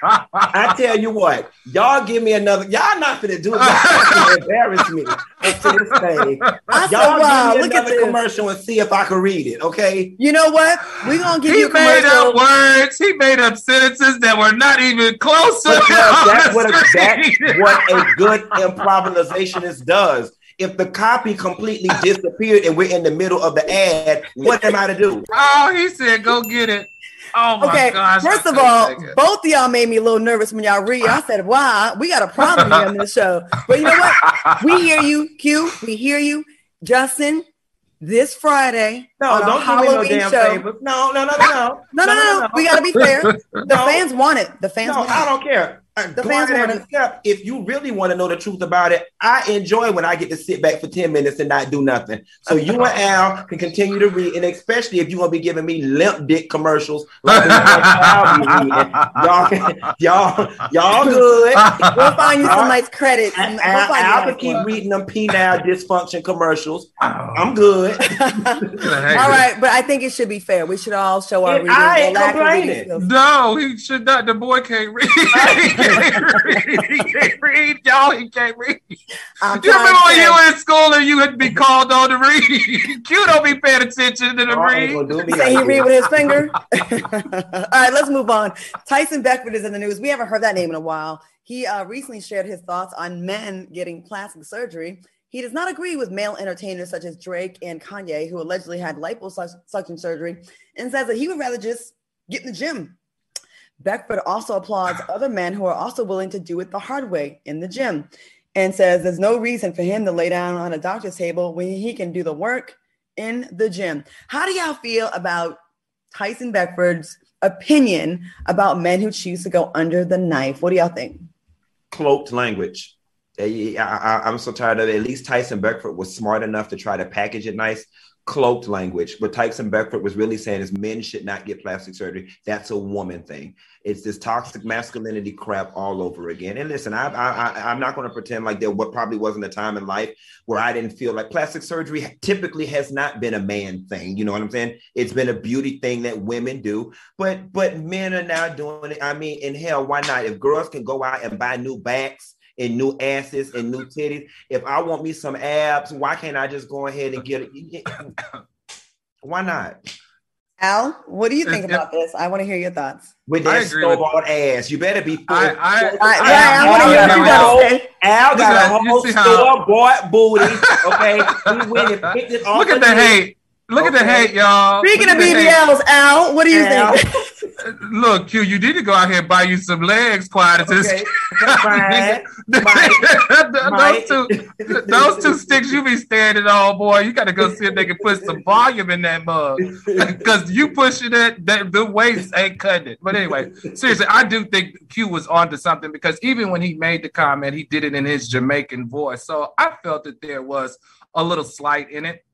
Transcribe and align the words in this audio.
what. 0.00 0.28
I 0.32 0.74
tell 0.76 0.98
you 0.98 1.10
what. 1.10 1.50
Y'all 1.72 2.04
give 2.04 2.22
me 2.22 2.32
another. 2.32 2.64
Y'all 2.64 2.98
not 2.98 3.20
gonna 3.22 3.38
do 3.38 3.54
it. 3.54 3.58
Y'all 3.58 3.66
finna 3.66 4.38
embarrass 4.42 4.90
me 4.90 5.04
to 5.04 5.14
this 5.42 6.00
thing. 6.00 6.40
I 6.68 6.88
Y'all 6.90 7.20
wow, 7.20 7.52
give 7.52 7.62
me 7.62 7.68
look 7.68 7.74
at 7.74 7.86
another 7.86 8.00
commercial 8.04 8.48
and 8.48 8.58
see 8.58 8.80
if 8.80 8.90
I 8.92 9.04
can 9.04 9.18
read 9.18 9.46
it. 9.46 9.60
Okay. 9.62 10.14
You 10.18 10.32
know 10.32 10.50
what? 10.50 10.80
We're 11.06 11.18
gonna 11.18 11.40
give 11.42 11.52
He 11.54 11.60
you 11.60 11.68
a 11.68 11.72
made 11.72 12.02
commercial. 12.02 12.28
up 12.28 12.34
words. 12.34 12.98
He 12.98 13.12
made 13.14 13.38
up 13.38 13.56
sentences 13.58 14.18
that 14.20 14.29
were 14.38 14.52
not 14.52 14.80
even 14.80 15.18
close 15.18 15.62
to 15.62 15.68
that's 15.88 16.54
what 16.54 16.68
a, 16.68 16.72
that's 16.94 17.58
what 17.58 17.92
a 17.92 18.14
good 18.16 18.42
improvisationist 18.60 19.84
does. 19.84 20.36
If 20.58 20.76
the 20.76 20.86
copy 20.86 21.34
completely 21.34 21.88
disappeared 22.02 22.64
and 22.64 22.76
we're 22.76 22.94
in 22.94 23.02
the 23.02 23.10
middle 23.10 23.42
of 23.42 23.54
the 23.54 23.68
ad, 23.72 24.24
what 24.34 24.62
am 24.64 24.76
I 24.76 24.88
to 24.88 24.96
do? 24.96 25.24
Oh, 25.32 25.72
he 25.74 25.88
said, 25.88 26.22
"Go 26.22 26.42
get 26.42 26.68
it." 26.68 26.86
Oh 27.34 27.56
my 27.58 27.68
Okay, 27.68 27.90
gosh! 27.92 28.22
first 28.22 28.44
of 28.44 28.58
all, 28.58 28.94
both 29.16 29.38
of 29.44 29.50
y'all 29.50 29.68
made 29.68 29.88
me 29.88 29.96
a 29.96 30.02
little 30.02 30.18
nervous 30.18 30.52
when 30.52 30.64
y'all 30.64 30.82
read. 30.82 31.06
I 31.06 31.22
said, 31.26 31.46
"Wow, 31.46 31.94
we 31.98 32.08
got 32.08 32.22
a 32.22 32.26
problem 32.28 32.70
here 32.70 32.88
on 32.88 32.96
this 32.98 33.12
show." 33.12 33.42
But 33.68 33.78
you 33.78 33.84
know 33.84 33.98
what? 33.98 34.64
We 34.64 34.82
hear 34.82 35.00
you, 35.00 35.30
Q. 35.38 35.70
We 35.86 35.96
hear 35.96 36.18
you, 36.18 36.44
Justin. 36.82 37.44
This 38.02 38.34
Friday 38.34 39.10
No, 39.20 39.30
on 39.32 39.40
don't 39.42 39.60
do 39.60 39.82
me 39.82 39.88
no 39.88 40.02
damn 40.20 40.30
show. 40.30 40.42
favors. 40.52 40.74
No, 40.80 41.12
no, 41.12 41.26
no, 41.26 41.32
no, 41.38 41.46
no. 41.50 41.84
No, 41.92 42.04
no, 42.06 42.14
no, 42.14 42.40
no. 42.40 42.48
We 42.54 42.64
gotta 42.64 42.80
be 42.82 42.92
fair. 43.04 43.20
The 43.22 43.40
No. 43.66 43.84
fans 43.86 44.14
want 44.14 44.38
it. 44.38 44.50
The 44.62 44.70
fans 44.70 44.92
No, 44.94 45.00
want 45.00 45.10
I 45.10 45.22
it. 45.22 45.26
don't 45.26 45.42
care. 45.42 45.79
The 46.08 46.22
fans 46.22 46.50
ahead 46.50 46.60
want 46.60 46.70
and 46.72 46.80
it. 46.80 46.84
accept. 46.84 47.26
If 47.26 47.44
you 47.44 47.64
really 47.64 47.90
want 47.90 48.12
to 48.12 48.16
know 48.16 48.28
the 48.28 48.36
truth 48.36 48.62
about 48.62 48.92
it, 48.92 49.06
I 49.20 49.50
enjoy 49.50 49.92
when 49.92 50.04
I 50.04 50.16
get 50.16 50.28
to 50.30 50.36
sit 50.36 50.62
back 50.62 50.80
for 50.80 50.88
10 50.88 51.12
minutes 51.12 51.38
and 51.40 51.48
not 51.48 51.70
do 51.70 51.82
nothing. 51.82 52.24
So 52.42 52.56
you 52.56 52.74
and 52.84 53.00
Al 53.00 53.44
can 53.44 53.58
continue 53.58 53.98
to 53.98 54.08
read, 54.08 54.34
and 54.34 54.44
especially 54.44 55.00
if 55.00 55.08
you're 55.10 55.18
gonna 55.18 55.30
be 55.30 55.40
giving 55.40 55.64
me 55.66 55.82
limp 55.82 56.26
dick 56.26 56.50
commercials 56.50 57.06
like 57.22 57.42
the 57.44 57.48
ones 57.48 57.60
Al 57.66 58.38
be 58.38 58.46
reading. 58.46 58.92
Y'all, 59.24 59.94
y'all, 59.98 60.52
y'all 60.72 61.04
good. 61.04 61.54
We'll 61.96 62.16
find 62.16 62.40
you 62.40 62.46
some 62.46 62.68
nice 62.68 62.88
credits. 62.88 63.36
and 63.38 63.54
we'll 63.54 63.64
Al, 63.64 63.88
find 63.88 64.06
you 64.06 64.12
Al 64.12 64.24
nice 64.26 64.36
can 64.36 64.38
keep 64.38 64.66
reading 64.66 64.88
them 64.90 65.02
penile 65.02 65.62
dysfunction 65.66 66.24
commercials. 66.24 66.90
Oh. 67.02 67.06
I'm 67.36 67.54
good. 67.54 67.92
all 68.00 69.28
right, 69.28 69.56
but 69.60 69.70
I 69.70 69.82
think 69.82 70.02
it 70.02 70.12
should 70.12 70.28
be 70.28 70.38
fair. 70.38 70.66
We 70.66 70.76
should 70.76 70.92
all 70.92 71.20
show 71.20 71.44
our 71.44 71.56
And 71.56 71.64
reading. 71.64 71.76
I 71.78 71.98
ain't 72.00 72.14
lack 72.14 72.34
of 72.34 72.40
reading 72.40 72.88
complaining. 72.88 73.08
No, 73.08 73.56
he 73.56 73.76
should 73.78 74.04
not. 74.04 74.26
The 74.26 74.34
boy 74.34 74.60
can't 74.60 74.92
read. 74.94 75.08
He 75.90 76.10
can't 76.10 76.44
read. 76.44 76.84
He 76.84 76.98
can't 76.98 77.42
read. 77.42 77.76
Y'all, 77.84 78.10
he 78.10 78.28
can't 78.28 78.56
read. 78.56 78.80
I'm 79.42 79.60
You 79.62 79.72
remember 79.72 79.98
when 80.06 80.16
you 80.16 80.32
were 80.32 80.52
in 80.52 80.58
school 80.58 80.94
and 80.94 81.06
you 81.06 81.18
had 81.18 81.32
to 81.32 81.36
be 81.36 81.52
called 81.52 81.92
on 81.92 82.10
to 82.10 82.18
read? 82.18 82.42
Q 83.04 83.26
don't 83.26 83.44
be 83.44 83.54
paying 83.58 83.82
attention 83.82 84.36
to 84.36 84.46
the 84.46 84.52
Y'all 84.52 84.64
read. 84.64 84.92
gonna 84.92 85.08
do 85.08 85.24
me 85.24 85.32
Say 85.32 85.50
he 85.52 85.62
read 85.62 85.82
with 85.82 85.92
his 85.92 86.06
finger. 86.08 86.50
All 86.52 86.60
right, 87.72 87.92
let's 87.92 88.10
move 88.10 88.30
on. 88.30 88.52
Tyson 88.88 89.22
Beckford 89.22 89.54
is 89.54 89.64
in 89.64 89.72
the 89.72 89.78
news. 89.78 90.00
We 90.00 90.08
haven't 90.08 90.28
heard 90.28 90.42
that 90.42 90.54
name 90.54 90.70
in 90.70 90.76
a 90.76 90.80
while. 90.80 91.22
He 91.42 91.66
uh, 91.66 91.84
recently 91.84 92.20
shared 92.20 92.46
his 92.46 92.60
thoughts 92.60 92.94
on 92.96 93.24
men 93.24 93.68
getting 93.72 94.02
plastic 94.02 94.44
surgery. 94.44 95.02
He 95.30 95.42
does 95.42 95.52
not 95.52 95.70
agree 95.70 95.96
with 95.96 96.10
male 96.10 96.36
entertainers 96.36 96.90
such 96.90 97.04
as 97.04 97.16
Drake 97.16 97.58
and 97.62 97.80
Kanye, 97.80 98.28
who 98.28 98.40
allegedly 98.40 98.78
had 98.78 98.96
liposuction 98.96 99.98
surgery, 99.98 100.42
and 100.76 100.90
says 100.90 101.06
that 101.06 101.16
he 101.16 101.28
would 101.28 101.38
rather 101.38 101.58
just 101.58 101.94
get 102.28 102.42
in 102.42 102.48
the 102.48 102.52
gym. 102.52 102.96
Beckford 103.80 104.20
also 104.26 104.56
applauds 104.56 105.00
other 105.08 105.28
men 105.28 105.52
who 105.52 105.64
are 105.64 105.74
also 105.74 106.04
willing 106.04 106.30
to 106.30 106.38
do 106.38 106.60
it 106.60 106.70
the 106.70 106.78
hard 106.78 107.10
way 107.10 107.40
in 107.44 107.60
the 107.60 107.68
gym 107.68 108.08
and 108.54 108.74
says 108.74 109.02
there's 109.02 109.18
no 109.18 109.38
reason 109.38 109.72
for 109.72 109.82
him 109.82 110.04
to 110.04 110.12
lay 110.12 110.28
down 110.28 110.56
on 110.56 110.72
a 110.72 110.78
doctor's 110.78 111.16
table 111.16 111.54
when 111.54 111.68
he 111.68 111.94
can 111.94 112.12
do 112.12 112.22
the 112.22 112.32
work 112.32 112.76
in 113.16 113.48
the 113.52 113.70
gym. 113.70 114.04
How 114.28 114.46
do 114.46 114.52
y'all 114.52 114.74
feel 114.74 115.08
about 115.14 115.58
Tyson 116.14 116.52
Beckford's 116.52 117.16
opinion 117.42 118.24
about 118.46 118.80
men 118.80 119.00
who 119.00 119.10
choose 119.10 119.42
to 119.44 119.50
go 119.50 119.70
under 119.74 120.04
the 120.04 120.18
knife? 120.18 120.62
What 120.62 120.70
do 120.70 120.76
y'all 120.76 120.88
think? 120.88 121.20
cloaked 121.90 122.32
language. 122.32 122.96
Eh, 123.38 123.76
I, 123.78 123.82
I, 123.82 124.28
I'm 124.28 124.38
so 124.38 124.52
tired 124.52 124.80
of 124.80 124.88
it. 124.88 124.96
At 124.96 125.02
least 125.02 125.26
Tyson 125.26 125.60
Beckford 125.60 125.96
was 125.96 126.14
smart 126.14 126.42
enough 126.42 126.68
to 126.68 126.76
try 126.76 126.96
to 126.96 127.04
package 127.04 127.46
it 127.46 127.56
nice. 127.56 127.84
Cloaked 128.26 128.68
language. 128.68 129.16
What 129.18 129.32
Tyson 129.32 129.70
Beckford 129.70 130.02
was 130.02 130.14
really 130.14 130.36
saying 130.36 130.60
is 130.60 130.72
men 130.72 131.02
should 131.02 131.24
not 131.24 131.46
get 131.46 131.62
plastic 131.62 131.94
surgery. 131.94 132.30
That's 132.46 132.70
a 132.70 132.78
woman 132.78 133.22
thing. 133.22 133.56
It's 133.82 134.02
this 134.02 134.18
toxic 134.18 134.64
masculinity 134.64 135.32
crap 135.32 135.72
all 135.74 136.02
over 136.02 136.28
again. 136.28 136.58
And 136.58 136.68
listen, 136.68 136.92
I, 136.92 137.08
I, 137.08 137.70
I'm 137.70 137.80
not 137.80 137.94
going 137.94 138.06
to 138.06 138.12
pretend 138.12 138.44
like 138.44 138.60
there 138.60 138.74
probably 138.74 139.16
wasn't 139.16 139.46
a 139.46 139.48
time 139.48 139.76
in 139.76 139.86
life 139.86 140.14
where 140.46 140.60
I 140.60 140.72
didn't 140.72 140.90
feel 140.90 141.12
like 141.12 141.30
plastic 141.30 141.62
surgery 141.62 142.18
typically 142.20 142.66
has 142.66 142.92
not 142.92 143.20
been 143.20 143.34
a 143.34 143.40
man 143.40 143.86
thing. 143.86 144.16
You 144.16 144.24
know 144.24 144.32
what 144.32 144.42
I'm 144.42 144.50
saying? 144.50 144.78
It's 144.94 145.12
been 145.12 145.30
a 145.30 145.34
beauty 145.34 145.78
thing 145.78 146.02
that 146.02 146.20
women 146.20 146.60
do, 146.60 146.92
but 147.16 147.52
but 147.52 147.78
men 147.78 148.14
are 148.14 148.22
now 148.22 148.48
doing 148.48 148.92
it. 148.92 148.98
I 149.02 149.14
mean, 149.14 149.40
in 149.40 149.54
hell, 149.54 149.86
why 149.86 150.02
not? 150.02 150.26
If 150.26 150.38
girls 150.38 150.68
can 150.68 150.84
go 150.84 151.02
out 151.02 151.24
and 151.24 151.38
buy 151.38 151.56
new 151.56 151.78
backs 151.78 152.36
and 152.60 152.76
new 152.78 152.96
asses 153.00 153.54
and 153.54 153.70
new 153.72 153.86
titties, 153.86 154.28
if 154.48 154.64
I 154.64 154.80
want 154.82 155.02
me 155.02 155.12
some 155.12 155.34
abs, 155.34 155.90
why 155.92 156.14
can't 156.14 156.36
I 156.36 156.46
just 156.46 156.68
go 156.68 156.86
ahead 156.86 157.14
and 157.14 157.24
get 157.24 157.42
it? 157.52 157.88
Why 159.22 159.42
not? 159.42 159.76
Al, 160.62 160.92
what 161.06 161.30
do 161.30 161.36
you 161.36 161.44
think 161.46 161.64
about 161.64 161.90
this? 161.90 162.14
I 162.14 162.28
want 162.28 162.40
to 162.40 162.44
hear 162.44 162.56
your 162.56 162.70
thoughts. 162.70 163.14
With 163.26 163.44
that 163.44 163.66
agree 163.66 163.84
with- 163.86 163.96
snowballed 163.98 164.24
ass, 164.24 164.70
you 164.70 164.78
better 164.78 165.00
be. 165.02 165.16
Full, 165.16 165.24
I- 165.28 165.54
I- 165.58 165.90
All 165.90 165.96
right, 165.98 166.28
yeah, 166.28 166.58
I 166.60 166.70
want 166.70 166.82
to 166.82 166.88
hear 166.88 167.08
what 167.08 167.16
you 167.18 167.24
got 167.24 167.60
to 167.62 167.68
say. 167.78 167.88
Al 168.02 168.36
got 168.36 168.64
a 168.66 168.68
whole 168.90 169.02
see 169.02 169.10
store 169.12 169.66
bought 169.66 170.10
booty. 170.10 170.44
Okay, 170.86 171.16
he 171.64 171.70
went 171.70 171.92
and 171.92 172.14
picked 172.14 172.32
it 172.32 172.46
off. 172.46 172.58
Look 172.58 172.68
at 172.68 172.74
of 172.76 172.80
the 172.82 172.94
hate. 172.94 173.36
Look 173.70 173.86
at 173.86 173.92
the 173.92 174.04
hate, 174.04 174.32
y'all. 174.34 174.82
Speaking 174.84 175.06
Look 175.06 175.16
of 175.16 175.22
at 175.22 175.32
the 175.34 175.40
hate. 175.42 175.48
BBLs, 175.48 175.80
Al, 175.86 176.34
what 176.34 176.44
do 176.44 176.50
you 176.50 176.64
Al. 176.64 176.94
think? 176.96 177.08
Look, 177.90 178.28
Q, 178.28 178.42
you 178.42 178.58
need 178.58 178.74
to 178.74 178.82
go 178.82 178.92
out 178.92 179.08
here 179.08 179.20
and 179.20 179.28
buy 179.28 179.42
you 179.42 179.56
some 179.56 179.82
legs, 179.82 180.28
quiet 180.28 180.60
as 180.62 180.68
this. 180.68 180.86
Okay, 180.86 181.04
fine. 182.62 182.90
those 183.52 183.70
Mike. 183.70 184.06
two, 184.06 184.82
those 184.86 185.22
two 185.22 185.34
sticks 185.34 185.72
you 185.72 185.84
be 185.84 185.96
standing 185.96 186.46
on, 186.46 186.78
boy. 186.78 187.00
You 187.00 187.12
got 187.12 187.24
to 187.24 187.32
go 187.32 187.52
see 187.54 187.66
if 187.66 187.74
they 187.74 187.84
can 187.84 187.96
put 188.02 188.24
some 188.24 188.42
volume 188.44 188.90
in 188.90 189.02
that 189.02 189.24
mug, 189.24 189.58
because 189.86 190.50
you 190.50 190.70
pushing 190.72 191.12
it, 191.12 191.44
that 191.46 191.72
the 191.72 191.84
weights 191.84 192.30
ain't 192.34 192.58
cutting 192.58 192.88
it. 192.88 192.98
But 193.02 193.16
anyway, 193.16 193.52
seriously, 193.74 194.06
I 194.08 194.24
do 194.24 194.44
think 194.44 194.88
Q 194.88 195.08
was 195.08 195.26
onto 195.26 195.56
something 195.56 195.92
because 195.92 196.18
even 196.22 196.50
when 196.50 196.62
he 196.62 196.74
made 196.74 197.02
the 197.02 197.08
comment, 197.08 197.54
he 197.54 197.64
did 197.64 197.84
it 197.84 197.94
in 197.94 198.04
his 198.04 198.28
Jamaican 198.28 198.88
voice. 198.88 199.24
So 199.24 199.52
I 199.58 199.76
felt 199.82 200.04
that 200.04 200.20
there 200.20 200.42
was 200.42 200.78
a 201.14 201.22
little 201.22 201.44
slight 201.44 201.90
in 201.90 202.04
it. 202.04 202.24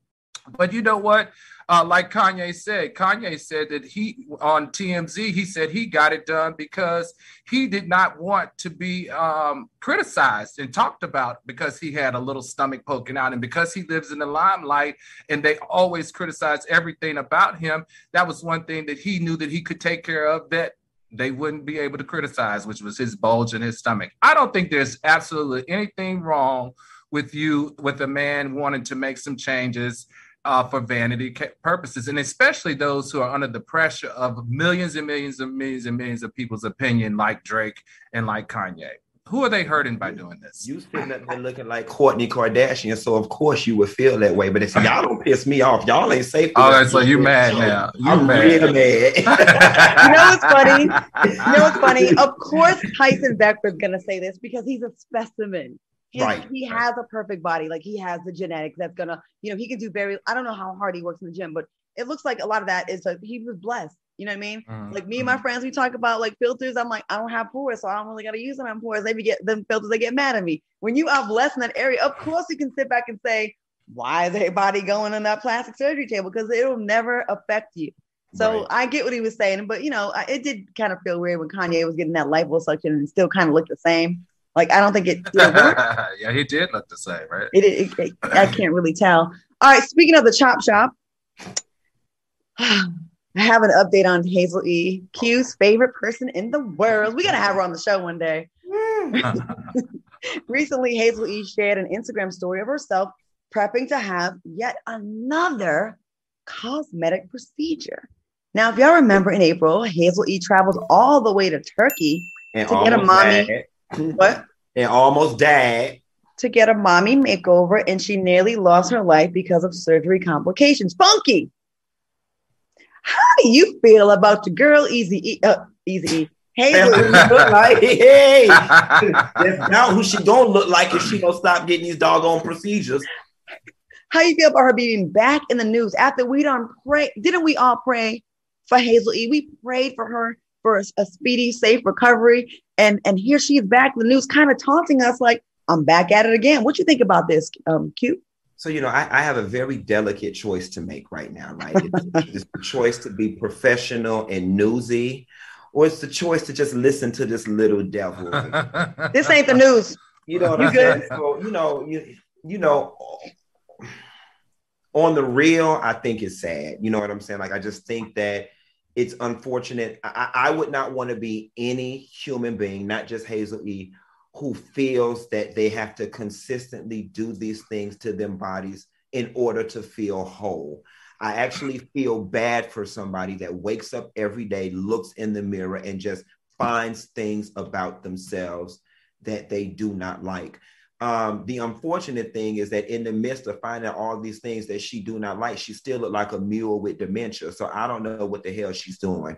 But 0.57 0.73
you 0.73 0.83
know 0.83 0.97
what? 0.97 1.33
Uh, 1.69 1.85
like 1.85 2.13
Kanye 2.13 2.55
said, 2.55 2.95
Kanye 2.95 3.41
said 3.41 3.71
that 3.71 3.85
he 3.85 4.27
on 4.41 4.69
TMZ, 4.69 5.33
he 5.33 5.45
said 5.45 5.71
he 5.71 5.87
got 5.87 6.13
it 6.13 6.25
done 6.25 6.55
because 6.57 7.13
he 7.49 7.67
did 7.67 7.89
not 7.89 8.21
want 8.21 8.57
to 8.59 8.71
be 8.71 9.11
um, 9.11 9.69
criticized 9.81 10.61
and 10.61 10.73
talked 10.73 11.03
about 11.03 11.45
because 11.45 11.81
he 11.81 11.91
had 11.91 12.15
a 12.15 12.19
little 12.21 12.43
stomach 12.43 12.87
poking 12.87 13.17
out 13.17 13.33
and 13.33 13.41
because 13.41 13.75
he 13.75 13.83
lives 13.83 14.13
in 14.13 14.21
the 14.21 14.27
limelight 14.27 14.95
and 15.29 15.43
they 15.43 15.59
always 15.59 16.13
criticize 16.13 16.65
everything 16.69 17.19
about 17.19 17.59
him. 17.59 17.85
That 18.13 18.29
was 18.29 18.45
one 18.45 18.65
thing 18.65 18.87
that 18.87 18.99
he 18.99 19.19
knew 19.19 19.37
that 19.37 19.51
he 19.51 19.61
could 19.61 19.81
take 19.81 20.05
care 20.05 20.27
of 20.27 20.49
that 20.51 20.75
they 21.11 21.33
wouldn't 21.33 21.65
be 21.65 21.79
able 21.81 21.99
to 21.99 22.05
criticize, 22.05 22.67
which 22.67 22.83
was 22.83 22.97
his 22.97 23.17
bulge 23.17 23.55
in 23.55 23.63
his 23.63 23.79
stomach. 23.79 24.13
I 24.23 24.35
don't 24.35 24.53
think 24.53 24.71
there's 24.71 24.99
absolutely 25.03 25.69
anything 25.69 26.21
wrong 26.21 26.73
with 27.11 27.35
you, 27.35 27.75
with 27.79 28.01
a 28.03 28.07
man 28.07 28.55
wanting 28.55 28.83
to 28.85 28.95
make 28.95 29.19
some 29.19 29.37
changes 29.37 30.07
uh, 30.47 30.65
for 30.69 30.81
vanity 30.81 31.31
purposes, 31.63 32.09
and 32.09 32.19
especially 32.19 32.75
those 32.75 33.11
who 33.11 33.21
are 33.21 33.35
under 33.35 33.49
the 33.49 33.61
pressure 33.61 34.09
of 34.09 34.49
millions 34.49 34.97
and 34.97 35.07
millions 35.07 35.41
and 35.41 35.57
millions 35.57 35.87
and 35.87 35.97
millions 35.97 36.23
of 36.23 36.35
people's 36.35 36.65
opinion, 36.65 37.17
like 37.17 37.45
Drake 37.45 37.81
and 38.13 38.27
like 38.27 38.49
Kanye. 38.49 38.91
who 39.29 39.43
are 39.45 39.49
they 39.49 39.65
hurting 39.65 39.97
by 39.97 40.13
doing 40.13 40.39
this? 40.41 40.67
You 40.69 40.79
sitting 40.81 41.11
up 41.11 41.27
there 41.27 41.39
looking 41.39 41.67
like 41.67 41.89
Kourtney 41.89 42.29
Kardashian, 42.29 42.97
so 42.97 43.17
of 43.17 43.29
course 43.29 43.67
you 43.67 43.77
would 43.79 43.91
feel 43.91 44.17
that 44.21 44.37
way. 44.37 44.49
But 44.51 44.63
it's 44.63 44.75
y'all 44.77 45.03
don't 45.03 45.21
piss 45.21 45.47
me 45.47 45.61
off. 45.63 45.85
Y'all 45.87 46.13
ain't 46.13 46.25
safe. 46.25 46.53
Oh, 46.55 46.71
that's 46.71 46.93
so 46.93 47.01
you 47.01 47.19
mad 47.19 47.55
now? 47.59 47.91
You 47.97 48.11
I'm 48.13 48.27
mad? 48.27 48.45
real 48.45 48.73
mad. 48.73 49.13
You 50.07 50.13
know 50.13 50.25
what's 50.31 50.45
funny? 50.45 50.83
You 50.85 51.53
know 51.53 51.63
what's 51.65 51.79
funny? 51.79 52.09
Of 52.17 52.39
course, 52.39 52.81
Tyson 52.97 53.37
Beckford's 53.37 53.79
gonna 53.79 54.01
say 54.01 54.21
this 54.21 54.39
because 54.39 54.65
he's 54.65 54.83
a 54.83 54.93
specimen. 54.97 55.81
He's- 56.11 56.25
Right, 56.27 56.47
He 56.51 56.65
has 56.67 56.95
a 56.99 57.05
perfect 57.05 57.43
body. 57.43 57.69
Like 57.69 57.83
he 57.83 57.99
has 57.99 58.21
the 58.25 58.33
genetics 58.33 58.77
that's 58.79 58.95
gonna, 58.95 59.23
you 59.43 59.51
know, 59.53 59.57
he 59.57 59.69
can 59.69 59.79
do 59.79 59.91
very. 59.91 60.19
I 60.27 60.35
don't 60.35 60.45
know 60.45 60.55
how 60.55 60.75
hard 60.77 60.95
he 60.97 61.03
works 61.03 61.21
in 61.23 61.29
the 61.29 61.33
gym, 61.35 61.53
but 61.53 61.67
it 61.97 62.07
looks 62.09 62.25
like 62.25 62.41
a 62.43 62.47
lot 62.47 62.63
of 62.63 62.69
that 62.69 62.89
is 62.89 63.05
like 63.05 63.19
he 63.23 63.41
was 63.41 63.57
blessed. 63.57 63.97
You 64.19 64.25
know 64.25 64.33
what 64.33 64.37
I 64.37 64.41
mean? 64.41 64.65
Mhm, 64.71 64.95
Like 64.95 65.07
me 65.07 65.19
and 65.19 65.27
my 65.27 65.37
friends, 65.37 65.63
we 65.63 65.71
talk 65.71 65.93
about 65.95 66.21
like 66.21 66.39
filters. 66.39 66.77
I'm 66.77 66.89
like, 66.89 67.05
I 67.11 67.17
don't 67.19 67.29
have 67.31 67.51
pores, 67.53 67.81
so 67.83 67.89
I 67.89 67.97
don't 67.97 68.07
really 68.07 68.25
gotta 68.25 68.41
use 68.41 68.57
them 68.57 68.67
on 68.67 68.81
pores. 68.81 69.05
They 69.05 69.13
get 69.15 69.45
them 69.45 69.65
filters, 69.69 69.91
they 69.91 69.99
get 69.99 70.15
mad 70.15 70.37
at 70.37 70.45
me. 70.45 70.63
When 70.81 70.97
you 70.97 71.09
are 71.09 71.27
blessed 71.27 71.57
in 71.59 71.61
that 71.61 71.73
area, 71.77 72.03
of 72.03 72.17
course 72.17 72.47
you 72.49 72.57
can 72.57 72.73
sit 72.75 72.89
back 72.89 73.05
and 73.09 73.21
say, 73.25 73.55
why 73.93 74.27
is 74.27 74.35
everybody 74.35 74.81
going 74.83 75.13
on 75.15 75.23
that 75.25 75.43
plastic 75.43 75.77
surgery 75.77 76.07
table? 76.07 76.31
Because 76.31 76.51
it'll 76.51 76.79
never 76.79 77.25
affect 77.29 77.77
you. 77.77 77.91
So 78.35 78.61
Right. 78.61 78.67
I 78.71 78.87
get 78.87 79.05
what 79.05 79.13
he 79.13 79.21
was 79.21 79.37
saying, 79.37 79.67
but 79.67 79.85
you 79.85 79.91
know, 79.91 80.13
it 80.29 80.43
did 80.43 80.75
kind 80.75 80.93
of 80.93 80.99
feel 81.05 81.21
weird 81.21 81.39
when 81.41 81.49
Kanye 81.49 81.85
was 81.87 81.95
getting 81.95 82.13
that 82.15 82.27
liposuction 82.27 82.91
and 82.91 83.09
still 83.09 83.29
kind 83.29 83.49
of 83.49 83.55
looked 83.55 83.69
the 83.69 83.77
same. 83.77 84.27
Like 84.57 84.73
I 84.73 84.81
don't 84.81 84.93
think 84.95 85.07
it. 85.07 85.19
it 85.35 85.55
worked. 85.55 85.81
yeah, 86.19 86.33
he 86.33 86.43
did 86.43 86.71
look 86.73 86.89
the 86.89 86.97
same, 86.97 87.29
right? 87.31 87.49
It, 87.53 87.65
it, 87.65 87.99
it- 87.99 88.13
I 88.23 88.47
can't 88.47 88.73
really 88.73 88.95
tell. 88.95 89.31
All 89.61 89.71
right, 89.73 89.83
speaking 89.83 90.15
of 90.17 90.25
the 90.25 90.33
chop 90.33 90.63
shop, 90.63 90.93
I 92.59 92.87
have 93.37 93.63
an 93.63 93.71
update 93.71 94.07
on 94.07 94.27
Hazel 94.27 94.67
E. 94.67 95.03
Q's 95.13 95.55
favorite 95.61 95.95
person 95.95 96.29
in 96.31 96.51
the 96.51 96.61
world. 96.61 97.15
We 97.15 97.23
gotta 97.23 97.37
have 97.37 97.55
her 97.57 97.61
on 97.63 97.73
the 97.73 97.79
show 97.79 98.03
one 98.03 98.19
day. 98.19 98.49
Recently, 100.49 100.97
Hazel 100.97 101.27
E. 101.27 101.45
shared 101.45 101.79
an 101.79 101.89
Instagram 101.95 102.33
story 102.33 102.61
of 102.61 102.67
herself 102.67 103.11
prepping 103.55 103.89
to 103.89 103.99
have 103.99 104.35
yet 104.45 104.77
another 104.87 105.99
cosmetic 106.47 107.31
procedure. 107.31 108.09
Now, 108.55 108.71
if 108.71 108.79
y'all 108.79 108.95
remember 108.95 109.31
in 109.31 109.43
April, 109.43 109.83
Hazel 109.83 110.25
E. 110.29 110.39
traveled 110.39 110.85
all 110.89 111.21
the 111.21 111.33
way 111.33 111.51
to 111.51 111.63
Turkey 111.79 112.23
and 112.55 112.69
To 112.69 112.75
get 112.85 112.93
a 112.93 112.97
almost 112.97 113.07
mommy. 113.07 113.47
died. 113.47 113.65
What? 113.95 114.45
And 114.75 114.89
almost 114.89 115.39
died. 115.39 116.03
to 116.39 116.49
get 116.49 116.69
a 116.69 116.75
mommy 116.75 117.17
makeover 117.17 117.83
and 117.87 118.01
she 118.01 118.17
nearly 118.17 118.57
lost 118.57 118.91
her 118.93 119.03
life 119.03 119.33
because 119.33 119.65
of 119.65 119.75
surgery 119.75 120.21
complications. 120.21 120.95
Funky. 120.95 121.51
How 123.03 123.43
do 123.43 123.49
you 123.49 123.79
feel 123.83 124.11
about 124.11 124.43
the 124.45 124.51
girl 124.51 124.87
Easy 124.89 125.33
E? 125.33 125.41
Uh, 125.43 125.65
Easy 125.87 126.23
E. 126.23 126.31
Hazel. 126.57 126.91
like. 127.53 127.79
Hey, 127.83 128.47
that's 128.49 129.71
not 129.71 129.93
who 129.95 130.03
she 130.03 130.23
gonna 130.25 130.49
look 130.49 130.69
like 130.69 130.93
if 130.95 131.03
she 131.03 131.19
don't 131.19 131.37
stop 131.37 131.67
getting 131.67 131.87
these 131.87 131.99
doggone 131.99 132.41
procedures. 132.41 133.05
How 134.09 134.21
you 134.23 134.35
feel 134.35 134.51
about 134.51 134.61
her 134.61 134.73
being 134.73 135.11
back 135.11 135.43
in 135.51 135.59
the 135.59 135.65
news 135.65 135.95
after 135.95 136.25
we 136.25 136.43
done 136.43 136.69
pray? 136.87 137.11
Didn't 137.21 137.45
we 137.45 137.57
all 137.57 137.77
pray 137.85 138.23
for 138.67 138.79
Hazel 138.79 139.13
E? 139.15 139.29
We 139.29 139.51
prayed 139.63 139.93
for 139.95 140.07
her 140.07 140.39
for 140.67 140.79
a, 140.79 140.83
a 140.99 141.07
speedy, 141.07 141.53
safe 141.53 141.81
recovery, 141.85 142.61
and 142.77 142.99
and 143.05 143.21
here 143.21 143.39
she 143.39 143.59
is 143.59 143.63
back 143.65 143.93
the 143.97 144.03
news, 144.03 144.27
kind 144.27 144.51
of 144.51 144.59
taunting 144.59 145.01
us 145.01 145.21
like, 145.21 145.45
"I'm 145.69 145.85
back 145.85 146.11
at 146.11 146.27
it 146.27 146.35
again." 146.35 146.65
What 146.65 146.77
you 146.77 146.85
think 146.85 147.01
about 147.01 147.29
this, 147.29 147.53
um, 147.69 147.93
Q? 147.95 148.21
So 148.57 148.69
you 148.69 148.81
know, 148.81 148.89
I, 148.89 149.07
I 149.09 149.23
have 149.23 149.37
a 149.37 149.45
very 149.45 149.77
delicate 149.77 150.33
choice 150.33 150.69
to 150.71 150.81
make 150.81 151.13
right 151.13 151.33
now, 151.33 151.55
right? 151.55 151.77
It's, 151.77 152.07
it's 152.15 152.47
the 152.53 152.61
choice 152.63 152.99
to 153.05 153.11
be 153.11 153.37
professional 153.37 154.27
and 154.27 154.57
newsy, 154.57 155.29
or 155.73 155.87
it's 155.87 156.01
the 156.01 156.09
choice 156.09 156.45
to 156.47 156.53
just 156.53 156.75
listen 156.75 157.13
to 157.13 157.27
this 157.27 157.47
little 157.47 157.85
devil. 157.85 158.29
This 159.15 159.31
ain't 159.31 159.47
the 159.47 159.55
news. 159.55 159.97
You 160.27 160.41
know 160.41 160.51
what 160.51 160.59
You 160.59 160.67
I'm 160.67 160.73
good? 160.73 160.99
saying? 161.03 161.09
So, 161.11 161.41
you 161.43 161.53
know, 161.53 161.87
you 161.87 162.17
you 162.43 162.59
know, 162.59 162.97
on 164.95 165.15
the 165.15 165.23
real, 165.23 165.79
I 165.81 165.93
think 165.93 166.23
it's 166.23 166.41
sad. 166.41 166.79
You 166.81 166.91
know 166.91 166.99
what 166.99 167.13
I'm 167.13 167.21
saying? 167.21 167.39
Like, 167.39 167.53
I 167.53 167.61
just 167.61 167.87
think 167.87 168.17
that 168.17 168.49
it's 168.97 169.15
unfortunate. 169.21 170.01
I, 170.03 170.31
I 170.35 170.51
would 170.51 170.73
not 170.73 170.93
want 170.93 171.11
to 171.11 171.17
be 171.17 171.53
any 171.57 171.99
human 171.99 172.57
being, 172.57 172.87
not 172.87 173.07
just 173.07 173.27
Hazel 173.27 173.67
E, 173.69 173.93
who 174.35 174.55
feels 174.55 175.29
that 175.29 175.55
they 175.55 175.69
have 175.69 175.95
to 175.97 176.09
consistently 176.09 177.03
do 177.03 177.33
these 177.33 177.63
things 177.69 177.99
to 177.99 178.13
them 178.13 178.39
bodies 178.39 178.87
in 179.13 179.31
order 179.35 179.63
to 179.63 179.83
feel 179.83 180.25
whole. 180.25 180.83
I 181.21 181.35
actually 181.35 181.79
feel 181.79 182.23
bad 182.23 182.73
for 182.73 182.85
somebody 182.85 183.37
that 183.37 183.55
wakes 183.55 183.95
up 183.95 184.11
every 184.17 184.45
day, 184.47 184.71
looks 184.71 185.13
in 185.13 185.33
the 185.33 185.43
mirror, 185.43 185.77
and 185.77 186.01
just 186.01 186.25
finds 186.59 187.07
things 187.07 187.53
about 187.57 188.03
themselves 188.03 188.81
that 189.23 189.49
they 189.49 189.67
do 189.67 189.95
not 189.95 190.25
like. 190.25 190.59
Um, 191.01 191.45
the 191.45 191.59
unfortunate 191.59 192.33
thing 192.33 192.57
is 192.57 192.71
that 192.71 192.93
in 192.93 193.05
the 193.05 193.13
midst 193.13 193.47
of 193.47 193.61
finding 193.61 193.91
all 193.91 194.19
these 194.19 194.39
things 194.39 194.67
that 194.69 194.81
she 194.81 195.01
do 195.01 195.19
not 195.19 195.39
like, 195.39 195.59
she 195.59 195.75
still 195.75 196.01
look 196.01 196.13
like 196.13 196.33
a 196.33 196.39
mule 196.39 196.81
with 196.81 196.99
dementia. 196.99 197.53
So 197.53 197.71
I 197.73 197.87
don't 197.87 198.03
know 198.03 198.25
what 198.25 198.43
the 198.43 198.53
hell 198.53 198.73
she's 198.73 198.99
doing. 198.99 199.37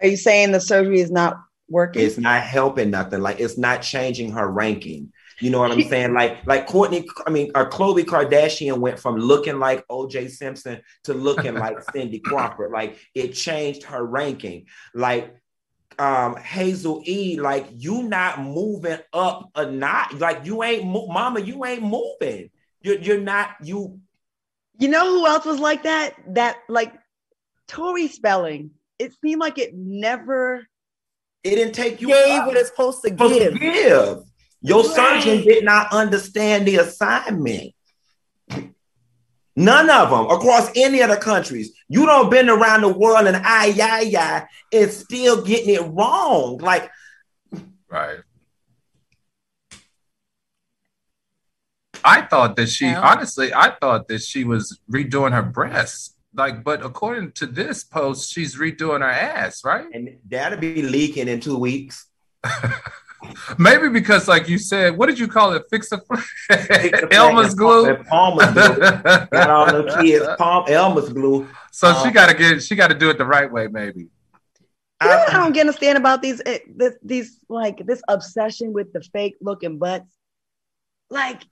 Are 0.00 0.06
you 0.06 0.16
saying 0.16 0.52
the 0.52 0.60
surgery 0.60 1.00
is 1.00 1.10
not 1.10 1.36
working? 1.68 2.02
It's 2.02 2.18
not 2.18 2.42
helping 2.42 2.90
nothing. 2.90 3.20
Like 3.20 3.40
it's 3.40 3.58
not 3.58 3.82
changing 3.82 4.32
her 4.32 4.48
ranking. 4.48 5.12
You 5.40 5.48
know 5.48 5.58
what 5.60 5.72
I'm 5.72 5.82
saying? 5.82 6.12
Like, 6.12 6.46
like 6.46 6.68
Kourtney, 6.68 7.06
I 7.26 7.30
mean, 7.30 7.50
or 7.54 7.68
Khloe 7.70 8.04
Kardashian 8.04 8.78
went 8.78 8.98
from 8.98 9.16
looking 9.16 9.58
like 9.58 9.86
OJ 9.88 10.30
Simpson 10.30 10.82
to 11.04 11.14
looking 11.14 11.54
like 11.54 11.78
Cindy 11.92 12.20
Crawford. 12.20 12.70
Like 12.70 12.98
it 13.14 13.28
changed 13.28 13.84
her 13.84 14.04
ranking. 14.04 14.66
Like 14.94 15.34
um 16.00 16.34
Hazel 16.36 17.02
E, 17.06 17.38
like 17.38 17.66
you 17.76 18.02
not 18.04 18.40
moving 18.40 18.98
up 19.12 19.50
a 19.54 19.66
notch. 19.70 20.14
Like 20.14 20.46
you 20.46 20.62
ain't 20.62 20.86
mo- 20.86 21.08
mama, 21.08 21.40
you 21.40 21.64
ain't 21.66 21.82
moving. 21.82 22.50
You're 22.82 22.98
you're 22.98 23.20
not 23.20 23.50
you 23.62 24.00
You 24.78 24.88
know 24.88 25.06
who 25.06 25.26
else 25.26 25.44
was 25.44 25.60
like 25.60 25.82
that? 25.82 26.14
That 26.34 26.56
like 26.68 26.94
Tori 27.68 28.08
Spelling. 28.08 28.70
It 28.98 29.12
seemed 29.22 29.40
like 29.40 29.58
it 29.58 29.74
never 29.74 30.66
it 31.44 31.50
didn't 31.56 31.74
take 31.74 32.00
you 32.00 32.08
gave 32.08 32.40
up. 32.40 32.46
what 32.46 32.56
it's 32.56 32.70
supposed 32.70 33.02
to 33.02 33.08
supposed 33.08 33.34
to 33.34 33.50
give. 33.50 33.60
give. 33.60 34.18
Your 34.62 34.82
Right. 34.82 35.22
surgeon 35.22 35.42
did 35.44 35.64
not 35.64 35.92
understand 35.92 36.66
the 36.66 36.76
assignment. 36.76 37.74
None 39.56 39.90
of 39.90 40.10
them 40.10 40.30
across 40.30 40.70
any 40.76 41.00
of 41.00 41.10
the 41.10 41.16
countries. 41.16 41.72
You 41.92 42.06
don't 42.06 42.30
been 42.30 42.48
around 42.48 42.82
the 42.82 42.88
world 42.88 43.26
and 43.26 43.36
I, 43.36 43.66
yeah, 43.66 44.00
yeah, 44.00 44.46
and 44.72 44.90
still 44.92 45.42
getting 45.42 45.74
it 45.74 45.82
wrong. 45.82 46.58
Like, 46.58 46.88
Right. 47.88 48.20
I 52.04 52.22
thought 52.22 52.54
that 52.56 52.68
she 52.68 52.86
Yeah. 52.86 53.00
honestly, 53.00 53.52
I 53.52 53.74
thought 53.80 54.06
that 54.06 54.22
she 54.22 54.44
was 54.44 54.78
redoing 54.90 55.32
her 55.32 55.42
breasts. 55.42 56.14
Like, 56.32 56.62
but 56.62 56.84
according 56.84 57.32
to 57.32 57.46
this 57.46 57.82
post, 57.82 58.32
she's 58.32 58.56
redoing 58.56 59.00
her 59.00 59.10
ass, 59.10 59.64
right? 59.64 59.86
and 59.92 60.16
that'll 60.28 60.60
be 60.60 60.82
leaking 60.82 61.26
in 61.26 61.40
two 61.40 61.58
weeks. 61.58 62.06
Maybe 63.58 63.88
because, 63.88 64.28
like 64.28 64.48
you 64.48 64.58
said, 64.58 64.96
what 64.96 65.06
did 65.06 65.18
you 65.18 65.28
call 65.28 65.52
it? 65.52 65.64
Fix 65.70 65.92
a 65.92 66.00
Elmer's 67.14 67.54
glue. 67.54 67.96
Palmer's 68.04 68.52
glue. 68.52 68.76
Got 69.30 69.50
all 69.50 69.66
the 69.66 69.98
kids, 70.00 70.26
Palm 70.38 70.64
Elmer's 70.68 71.10
glue. 71.10 71.48
so 71.70 71.92
she 72.02 72.10
got 72.10 72.28
to 72.28 72.34
get, 72.34 72.62
she 72.62 72.74
got 72.74 72.88
to 72.88 72.94
do 72.94 73.10
it 73.10 73.18
the 73.18 73.24
right 73.24 73.50
way, 73.50 73.68
maybe. 73.68 74.08
You 75.02 75.08
know 75.08 75.16
what 75.16 75.30
I 75.30 75.38
don't 75.38 75.52
get 75.52 75.60
understand 75.60 75.96
about 75.96 76.20
these 76.20 76.42
eh, 76.44 76.58
this, 76.76 76.94
these 77.02 77.38
like 77.48 77.86
this 77.86 78.02
obsession 78.08 78.74
with 78.74 78.92
the 78.92 79.00
fake 79.00 79.36
looking 79.40 79.78
butts. 79.78 80.14
Like 81.08 81.42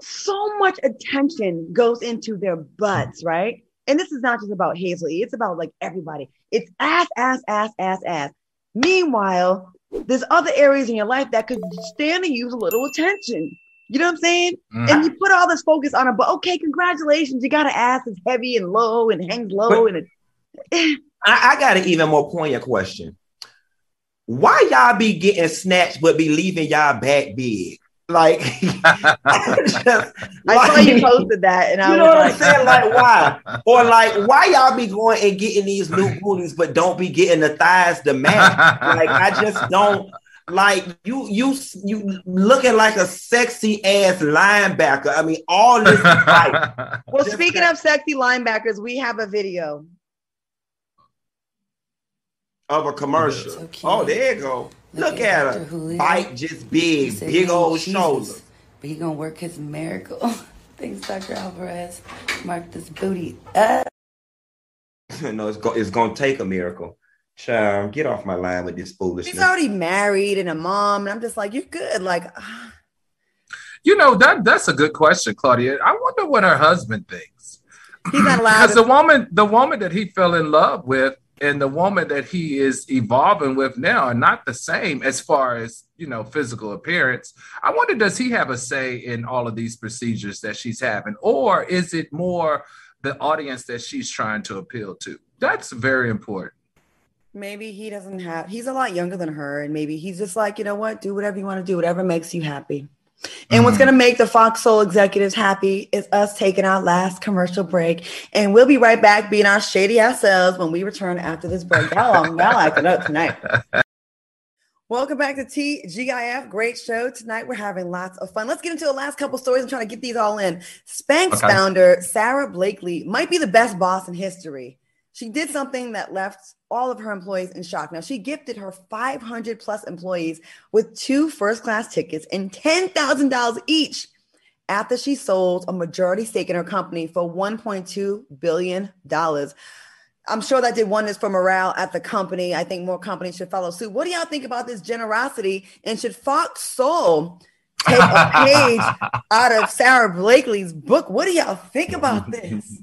so 0.00 0.58
much 0.58 0.78
attention 0.82 1.72
goes 1.72 2.02
into 2.02 2.36
their 2.36 2.56
butts, 2.56 3.22
right? 3.24 3.62
And 3.86 3.98
this 4.00 4.10
is 4.10 4.20
not 4.20 4.40
just 4.40 4.52
about 4.52 4.76
Hazel 4.76 5.08
E. 5.08 5.22
It's 5.22 5.34
about 5.34 5.58
like 5.58 5.70
everybody. 5.80 6.30
It's 6.50 6.70
ass, 6.80 7.06
ass, 7.16 7.40
ass, 7.46 7.70
ass, 7.78 8.00
ass. 8.04 8.30
Meanwhile, 8.74 9.72
there's 10.06 10.24
other 10.30 10.50
areas 10.54 10.88
in 10.88 10.96
your 10.96 11.06
life 11.06 11.30
that 11.30 11.46
could 11.46 11.60
stand 11.94 12.24
to 12.24 12.32
use 12.32 12.52
a 12.52 12.56
little 12.56 12.84
attention. 12.86 13.56
You 13.88 13.98
know 13.98 14.06
what 14.06 14.12
I'm 14.12 14.16
saying? 14.18 14.56
Mm. 14.74 14.90
And 14.90 15.04
you 15.04 15.16
put 15.20 15.30
all 15.30 15.48
this 15.48 15.62
focus 15.62 15.94
on 15.94 16.08
it, 16.08 16.16
but 16.16 16.28
okay, 16.28 16.58
congratulations. 16.58 17.42
You 17.42 17.50
got 17.50 17.66
an 17.66 17.72
ass 17.74 18.02
that's 18.06 18.18
heavy 18.26 18.56
and 18.56 18.72
low 18.72 19.10
and 19.10 19.30
hangs 19.30 19.52
low 19.52 19.86
and 19.86 19.98
it, 19.98 20.06
I, 21.24 21.56
I 21.56 21.60
got 21.60 21.76
an 21.76 21.84
even 21.84 22.08
more 22.08 22.30
poignant 22.30 22.64
question. 22.64 23.16
Why 24.26 24.68
y'all 24.70 24.98
be 24.98 25.18
getting 25.18 25.48
snatched 25.48 26.00
but 26.00 26.16
be 26.16 26.30
leaving 26.30 26.68
y'all 26.68 26.98
back 26.98 27.36
big? 27.36 27.78
Like, 28.08 28.38
just, 28.60 30.12
I 30.46 30.66
saw 30.68 30.76
you 30.76 31.00
posted 31.00 31.40
that, 31.40 31.72
and 31.72 31.80
I 31.80 31.86
You 31.86 31.90
was 31.92 31.98
know 31.98 32.04
what 32.06 32.18
like, 32.18 32.32
I'm 32.34 32.38
saying? 32.38 32.66
Like, 32.66 32.94
why? 32.94 33.40
Or 33.66 33.82
like, 33.84 34.28
why 34.28 34.44
y'all 34.46 34.76
be 34.76 34.86
going 34.88 35.18
and 35.22 35.38
getting 35.38 35.64
these 35.64 35.88
new 35.90 36.20
booties, 36.20 36.52
but 36.52 36.74
don't 36.74 36.98
be 36.98 37.08
getting 37.08 37.40
the 37.40 37.56
thighs 37.56 38.02
to 38.02 38.12
match? 38.12 38.58
Like, 38.82 39.08
I 39.08 39.30
just 39.40 39.70
don't 39.70 40.10
like 40.50 40.84
you. 41.04 41.26
You 41.30 41.56
you 41.82 42.20
looking 42.26 42.76
like 42.76 42.96
a 42.96 43.06
sexy 43.06 43.82
ass 43.82 44.16
linebacker. 44.20 45.16
I 45.16 45.22
mean, 45.22 45.38
all 45.48 45.82
this 45.82 46.00
hype. 46.02 46.76
well, 47.06 47.24
Just 47.24 47.36
speaking 47.36 47.62
that- 47.62 47.72
of 47.72 47.78
sexy 47.78 48.14
linebackers, 48.14 48.78
we 48.82 48.98
have 48.98 49.18
a 49.18 49.26
video. 49.26 49.86
of 52.68 52.84
a 52.86 52.92
commercial. 52.92 53.50
So 53.50 53.68
oh, 53.84 54.04
there 54.04 54.34
you 54.34 54.40
go. 54.42 54.70
Look 54.94 55.20
at 55.20 55.54
her. 55.54 55.96
Bite 55.96 56.34
just 56.36 56.70
big, 56.70 57.18
big 57.20 57.50
old 57.50 57.80
shoulder. 57.80 58.32
But 58.80 58.90
he 58.90 58.96
gonna 58.96 59.12
work 59.12 59.38
his 59.38 59.58
miracle. 59.58 60.18
Thanks, 60.76 61.06
Dr. 61.06 61.34
Alvarez. 61.34 62.02
Mark 62.44 62.70
this 62.70 62.88
booty 62.88 63.36
up. 63.54 63.88
no, 65.22 65.48
it's, 65.48 65.58
go- 65.58 65.72
it's 65.72 65.90
gonna 65.90 66.14
take 66.14 66.40
a 66.40 66.44
miracle. 66.44 66.98
Child, 67.36 67.92
get 67.92 68.06
off 68.06 68.24
my 68.24 68.34
line 68.34 68.64
with 68.64 68.76
this 68.76 68.92
foolishness. 68.92 69.34
She's 69.34 69.42
already 69.42 69.68
married 69.68 70.38
and 70.38 70.48
a 70.48 70.54
mom, 70.54 71.02
and 71.06 71.10
I'm 71.10 71.20
just 71.20 71.36
like, 71.36 71.52
you're 71.52 71.64
good. 71.64 72.02
Like, 72.02 72.24
ah. 72.36 72.72
You 73.82 73.96
know 73.96 74.14
that 74.14 74.44
that's 74.44 74.68
a 74.68 74.72
good 74.72 74.92
question, 74.92 75.34
Claudia. 75.34 75.78
I 75.84 75.96
wonder 76.00 76.26
what 76.30 76.44
her 76.44 76.56
husband 76.56 77.08
thinks. 77.08 77.60
he's 78.12 78.22
not 78.22 78.38
allowed. 78.38 78.52
Because 78.68 78.76
to- 78.76 78.82
the 78.82 78.88
woman, 78.88 79.28
the 79.32 79.44
woman 79.44 79.78
that 79.80 79.92
he 79.92 80.06
fell 80.08 80.34
in 80.34 80.50
love 80.50 80.86
with, 80.86 81.16
and 81.40 81.60
the 81.60 81.68
woman 81.68 82.08
that 82.08 82.26
he 82.26 82.58
is 82.58 82.90
evolving 82.90 83.56
with 83.56 83.76
now 83.76 84.04
are 84.04 84.14
not 84.14 84.46
the 84.46 84.54
same 84.54 85.02
as 85.02 85.20
far 85.20 85.56
as 85.56 85.84
you 85.96 86.06
know 86.06 86.24
physical 86.24 86.72
appearance. 86.72 87.34
I 87.62 87.72
wonder, 87.72 87.94
does 87.94 88.16
he 88.16 88.30
have 88.30 88.50
a 88.50 88.58
say 88.58 88.96
in 88.96 89.24
all 89.24 89.48
of 89.48 89.56
these 89.56 89.76
procedures 89.76 90.40
that 90.40 90.56
she's 90.56 90.80
having, 90.80 91.16
or 91.20 91.64
is 91.64 91.92
it 91.94 92.12
more 92.12 92.64
the 93.02 93.18
audience 93.20 93.64
that 93.64 93.82
she's 93.82 94.10
trying 94.10 94.42
to 94.44 94.58
appeal 94.58 94.94
to? 94.96 95.18
That's 95.38 95.72
very 95.72 96.08
important. 96.10 96.54
maybe 97.34 97.72
he 97.72 97.90
doesn't 97.90 98.20
have. 98.20 98.48
He's 98.48 98.68
a 98.68 98.72
lot 98.72 98.94
younger 98.94 99.16
than 99.16 99.32
her, 99.34 99.62
and 99.62 99.74
maybe 99.74 99.96
he's 99.96 100.18
just 100.18 100.36
like, 100.36 100.58
you 100.58 100.64
know 100.64 100.76
what? 100.76 101.00
Do 101.00 101.14
whatever 101.14 101.38
you 101.38 101.44
want 101.44 101.58
to 101.64 101.66
do, 101.66 101.76
whatever 101.76 102.04
makes 102.04 102.32
you 102.32 102.42
happy. 102.42 102.88
And 103.50 103.64
what's 103.64 103.78
going 103.78 103.86
to 103.86 103.92
mm-hmm. 103.92 103.98
make 103.98 104.18
the 104.18 104.26
Fox 104.26 104.62
Soul 104.62 104.80
executives 104.80 105.34
happy 105.34 105.88
is 105.92 106.08
us 106.12 106.36
taking 106.38 106.64
our 106.64 106.82
last 106.82 107.20
commercial 107.20 107.64
break. 107.64 108.06
And 108.32 108.54
we'll 108.54 108.66
be 108.66 108.78
right 108.78 109.00
back 109.00 109.30
being 109.30 109.46
our 109.46 109.60
shady 109.60 109.98
ass 109.98 110.20
selves 110.20 110.58
when 110.58 110.72
we 110.72 110.82
return 110.82 111.18
after 111.18 111.48
this 111.48 111.64
break. 111.64 111.92
Y'all, 111.94 112.26
y'all 112.26 112.40
acting 112.40 112.86
up 112.86 113.04
tonight. 113.04 113.36
Welcome 114.90 115.16
back 115.16 115.36
to 115.36 115.44
TGIF. 115.44 116.50
Great 116.50 116.76
show. 116.76 117.10
Tonight 117.10 117.48
we're 117.48 117.54
having 117.54 117.90
lots 117.90 118.18
of 118.18 118.30
fun. 118.32 118.46
Let's 118.46 118.60
get 118.60 118.72
into 118.72 118.84
the 118.84 118.92
last 118.92 119.16
couple 119.16 119.38
stories. 119.38 119.62
I'm 119.62 119.68
trying 119.68 119.88
to 119.88 119.92
get 119.92 120.02
these 120.02 120.14
all 120.14 120.38
in. 120.38 120.62
Spanx 120.86 121.34
Okay. 121.34 121.48
founder 121.48 121.96
Sara 122.00 122.50
Blakely 122.50 123.02
might 123.04 123.30
be 123.30 123.38
the 123.38 123.46
best 123.46 123.78
boss 123.78 124.08
in 124.08 124.14
history. 124.14 124.78
She 125.14 125.28
did 125.28 125.48
something 125.48 125.92
that 125.92 126.12
left 126.12 126.54
all 126.72 126.90
of 126.90 126.98
her 126.98 127.12
employees 127.12 127.52
in 127.52 127.62
shock. 127.62 127.92
Now, 127.92 128.00
she 128.00 128.18
gifted 128.18 128.56
her 128.56 128.72
500 128.72 129.60
plus 129.60 129.84
employees 129.84 130.40
with 130.72 130.98
two 130.98 131.30
first 131.30 131.62
class 131.62 131.94
tickets 131.94 132.26
and 132.32 132.50
$10,000 132.50 133.58
each 133.68 134.08
after 134.68 134.96
she 134.96 135.14
sold 135.14 135.66
a 135.68 135.72
majority 135.72 136.24
stake 136.24 136.50
in 136.50 136.56
her 136.56 136.64
company 136.64 137.06
for 137.06 137.32
$1.2 137.32 138.24
billion. 138.40 138.90
I'm 140.26 140.40
sure 140.40 140.60
that 140.60 140.74
did 140.74 140.88
wonders 140.88 141.16
for 141.16 141.28
morale 141.28 141.74
at 141.76 141.92
the 141.92 142.00
company. 142.00 142.52
I 142.52 142.64
think 142.64 142.84
more 142.84 142.98
companies 142.98 143.36
should 143.36 143.50
follow 143.50 143.70
suit. 143.70 143.92
What 143.92 144.06
do 144.06 144.10
y'all 144.10 144.24
think 144.24 144.44
about 144.44 144.66
this 144.66 144.80
generosity? 144.80 145.64
And 145.84 145.96
should 145.96 146.16
Fox 146.16 146.60
Soul 146.60 147.40
take 147.86 148.00
a 148.00 148.30
page 148.32 149.20
out 149.30 149.52
of 149.52 149.70
Sara 149.70 150.12
Blakely's 150.12 150.72
book? 150.72 151.08
What 151.08 151.26
do 151.26 151.32
y'all 151.32 151.54
think 151.54 151.92
about 151.92 152.32
this? 152.32 152.80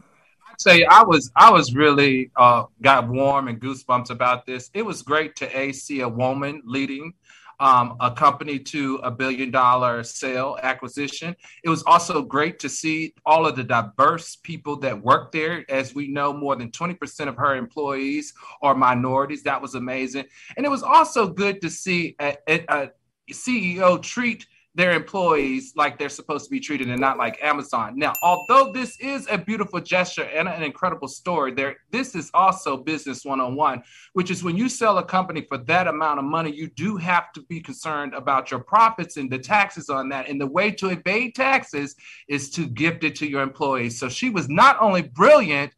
Say 0.61 0.83
I 0.85 1.03
was 1.03 1.31
I 1.35 1.51
was 1.51 1.73
really 1.73 2.31
uh, 2.35 2.65
got 2.81 3.07
warm 3.09 3.47
and 3.47 3.59
goosebumps 3.59 4.09
about 4.09 4.45
this. 4.45 4.69
It 4.73 4.83
was 4.83 5.01
great 5.01 5.35
to 5.37 5.59
a 5.59 5.71
see 5.71 6.01
a 6.01 6.09
woman 6.09 6.61
leading 6.65 7.13
um, 7.61 7.95
a 7.99 8.09
company 8.09 8.57
to 8.57 8.95
a 9.03 9.11
billion 9.11 9.51
dollar 9.51 10.03
sale 10.03 10.57
acquisition. 10.63 11.35
It 11.63 11.69
was 11.69 11.83
also 11.83 12.23
great 12.23 12.57
to 12.59 12.69
see 12.69 13.13
all 13.23 13.45
of 13.45 13.55
the 13.55 13.63
diverse 13.63 14.35
people 14.35 14.77
that 14.77 14.99
work 14.99 15.31
there. 15.31 15.63
As 15.69 15.93
we 15.93 16.07
know, 16.07 16.33
more 16.33 16.55
than 16.55 16.71
20% 16.71 17.27
of 17.27 17.37
her 17.37 17.55
employees 17.55 18.33
are 18.63 18.73
minorities. 18.73 19.43
That 19.43 19.61
was 19.61 19.75
amazing. 19.75 20.25
And 20.57 20.65
it 20.65 20.69
was 20.69 20.81
also 20.81 21.27
good 21.27 21.61
to 21.61 21.69
see 21.69 22.15
a, 22.19 22.35
a, 22.49 22.65
a 22.67 22.89
CEO 23.31 24.01
treat 24.01 24.47
their 24.73 24.93
employees 24.93 25.73
like 25.75 25.99
they're 25.99 26.07
supposed 26.07 26.45
to 26.45 26.51
be 26.51 26.59
treated 26.59 26.89
and 26.89 27.01
not 27.01 27.17
like 27.17 27.43
Amazon. 27.43 27.97
Now, 27.97 28.13
although 28.21 28.71
this 28.71 28.97
is 28.99 29.27
a 29.29 29.37
beautiful 29.37 29.81
gesture 29.81 30.23
and 30.23 30.47
an 30.47 30.63
incredible 30.63 31.09
story, 31.09 31.51
there 31.51 31.75
this 31.91 32.15
is 32.15 32.31
also 32.33 32.77
business 32.77 33.25
one-on-one, 33.25 33.83
which 34.13 34.31
is 34.31 34.43
when 34.43 34.55
you 34.55 34.69
sell 34.69 34.97
a 34.97 35.03
company 35.03 35.45
for 35.47 35.57
that 35.57 35.87
amount 35.87 36.19
of 36.19 36.25
money, 36.25 36.55
you 36.55 36.67
do 36.69 36.95
have 36.95 37.33
to 37.33 37.41
be 37.43 37.59
concerned 37.59 38.13
about 38.13 38.49
your 38.49 38.61
profits 38.61 39.17
and 39.17 39.29
the 39.29 39.39
taxes 39.39 39.89
on 39.89 40.07
that. 40.09 40.29
And 40.29 40.39
the 40.39 40.47
way 40.47 40.71
to 40.71 40.89
evade 40.89 41.35
taxes 41.35 41.95
is 42.29 42.49
to 42.51 42.65
gift 42.67 43.03
it 43.03 43.15
to 43.17 43.29
your 43.29 43.41
employees. 43.41 43.99
So 43.99 44.07
she 44.07 44.29
was 44.29 44.47
not 44.47 44.77
only 44.79 45.01
brilliant 45.01 45.73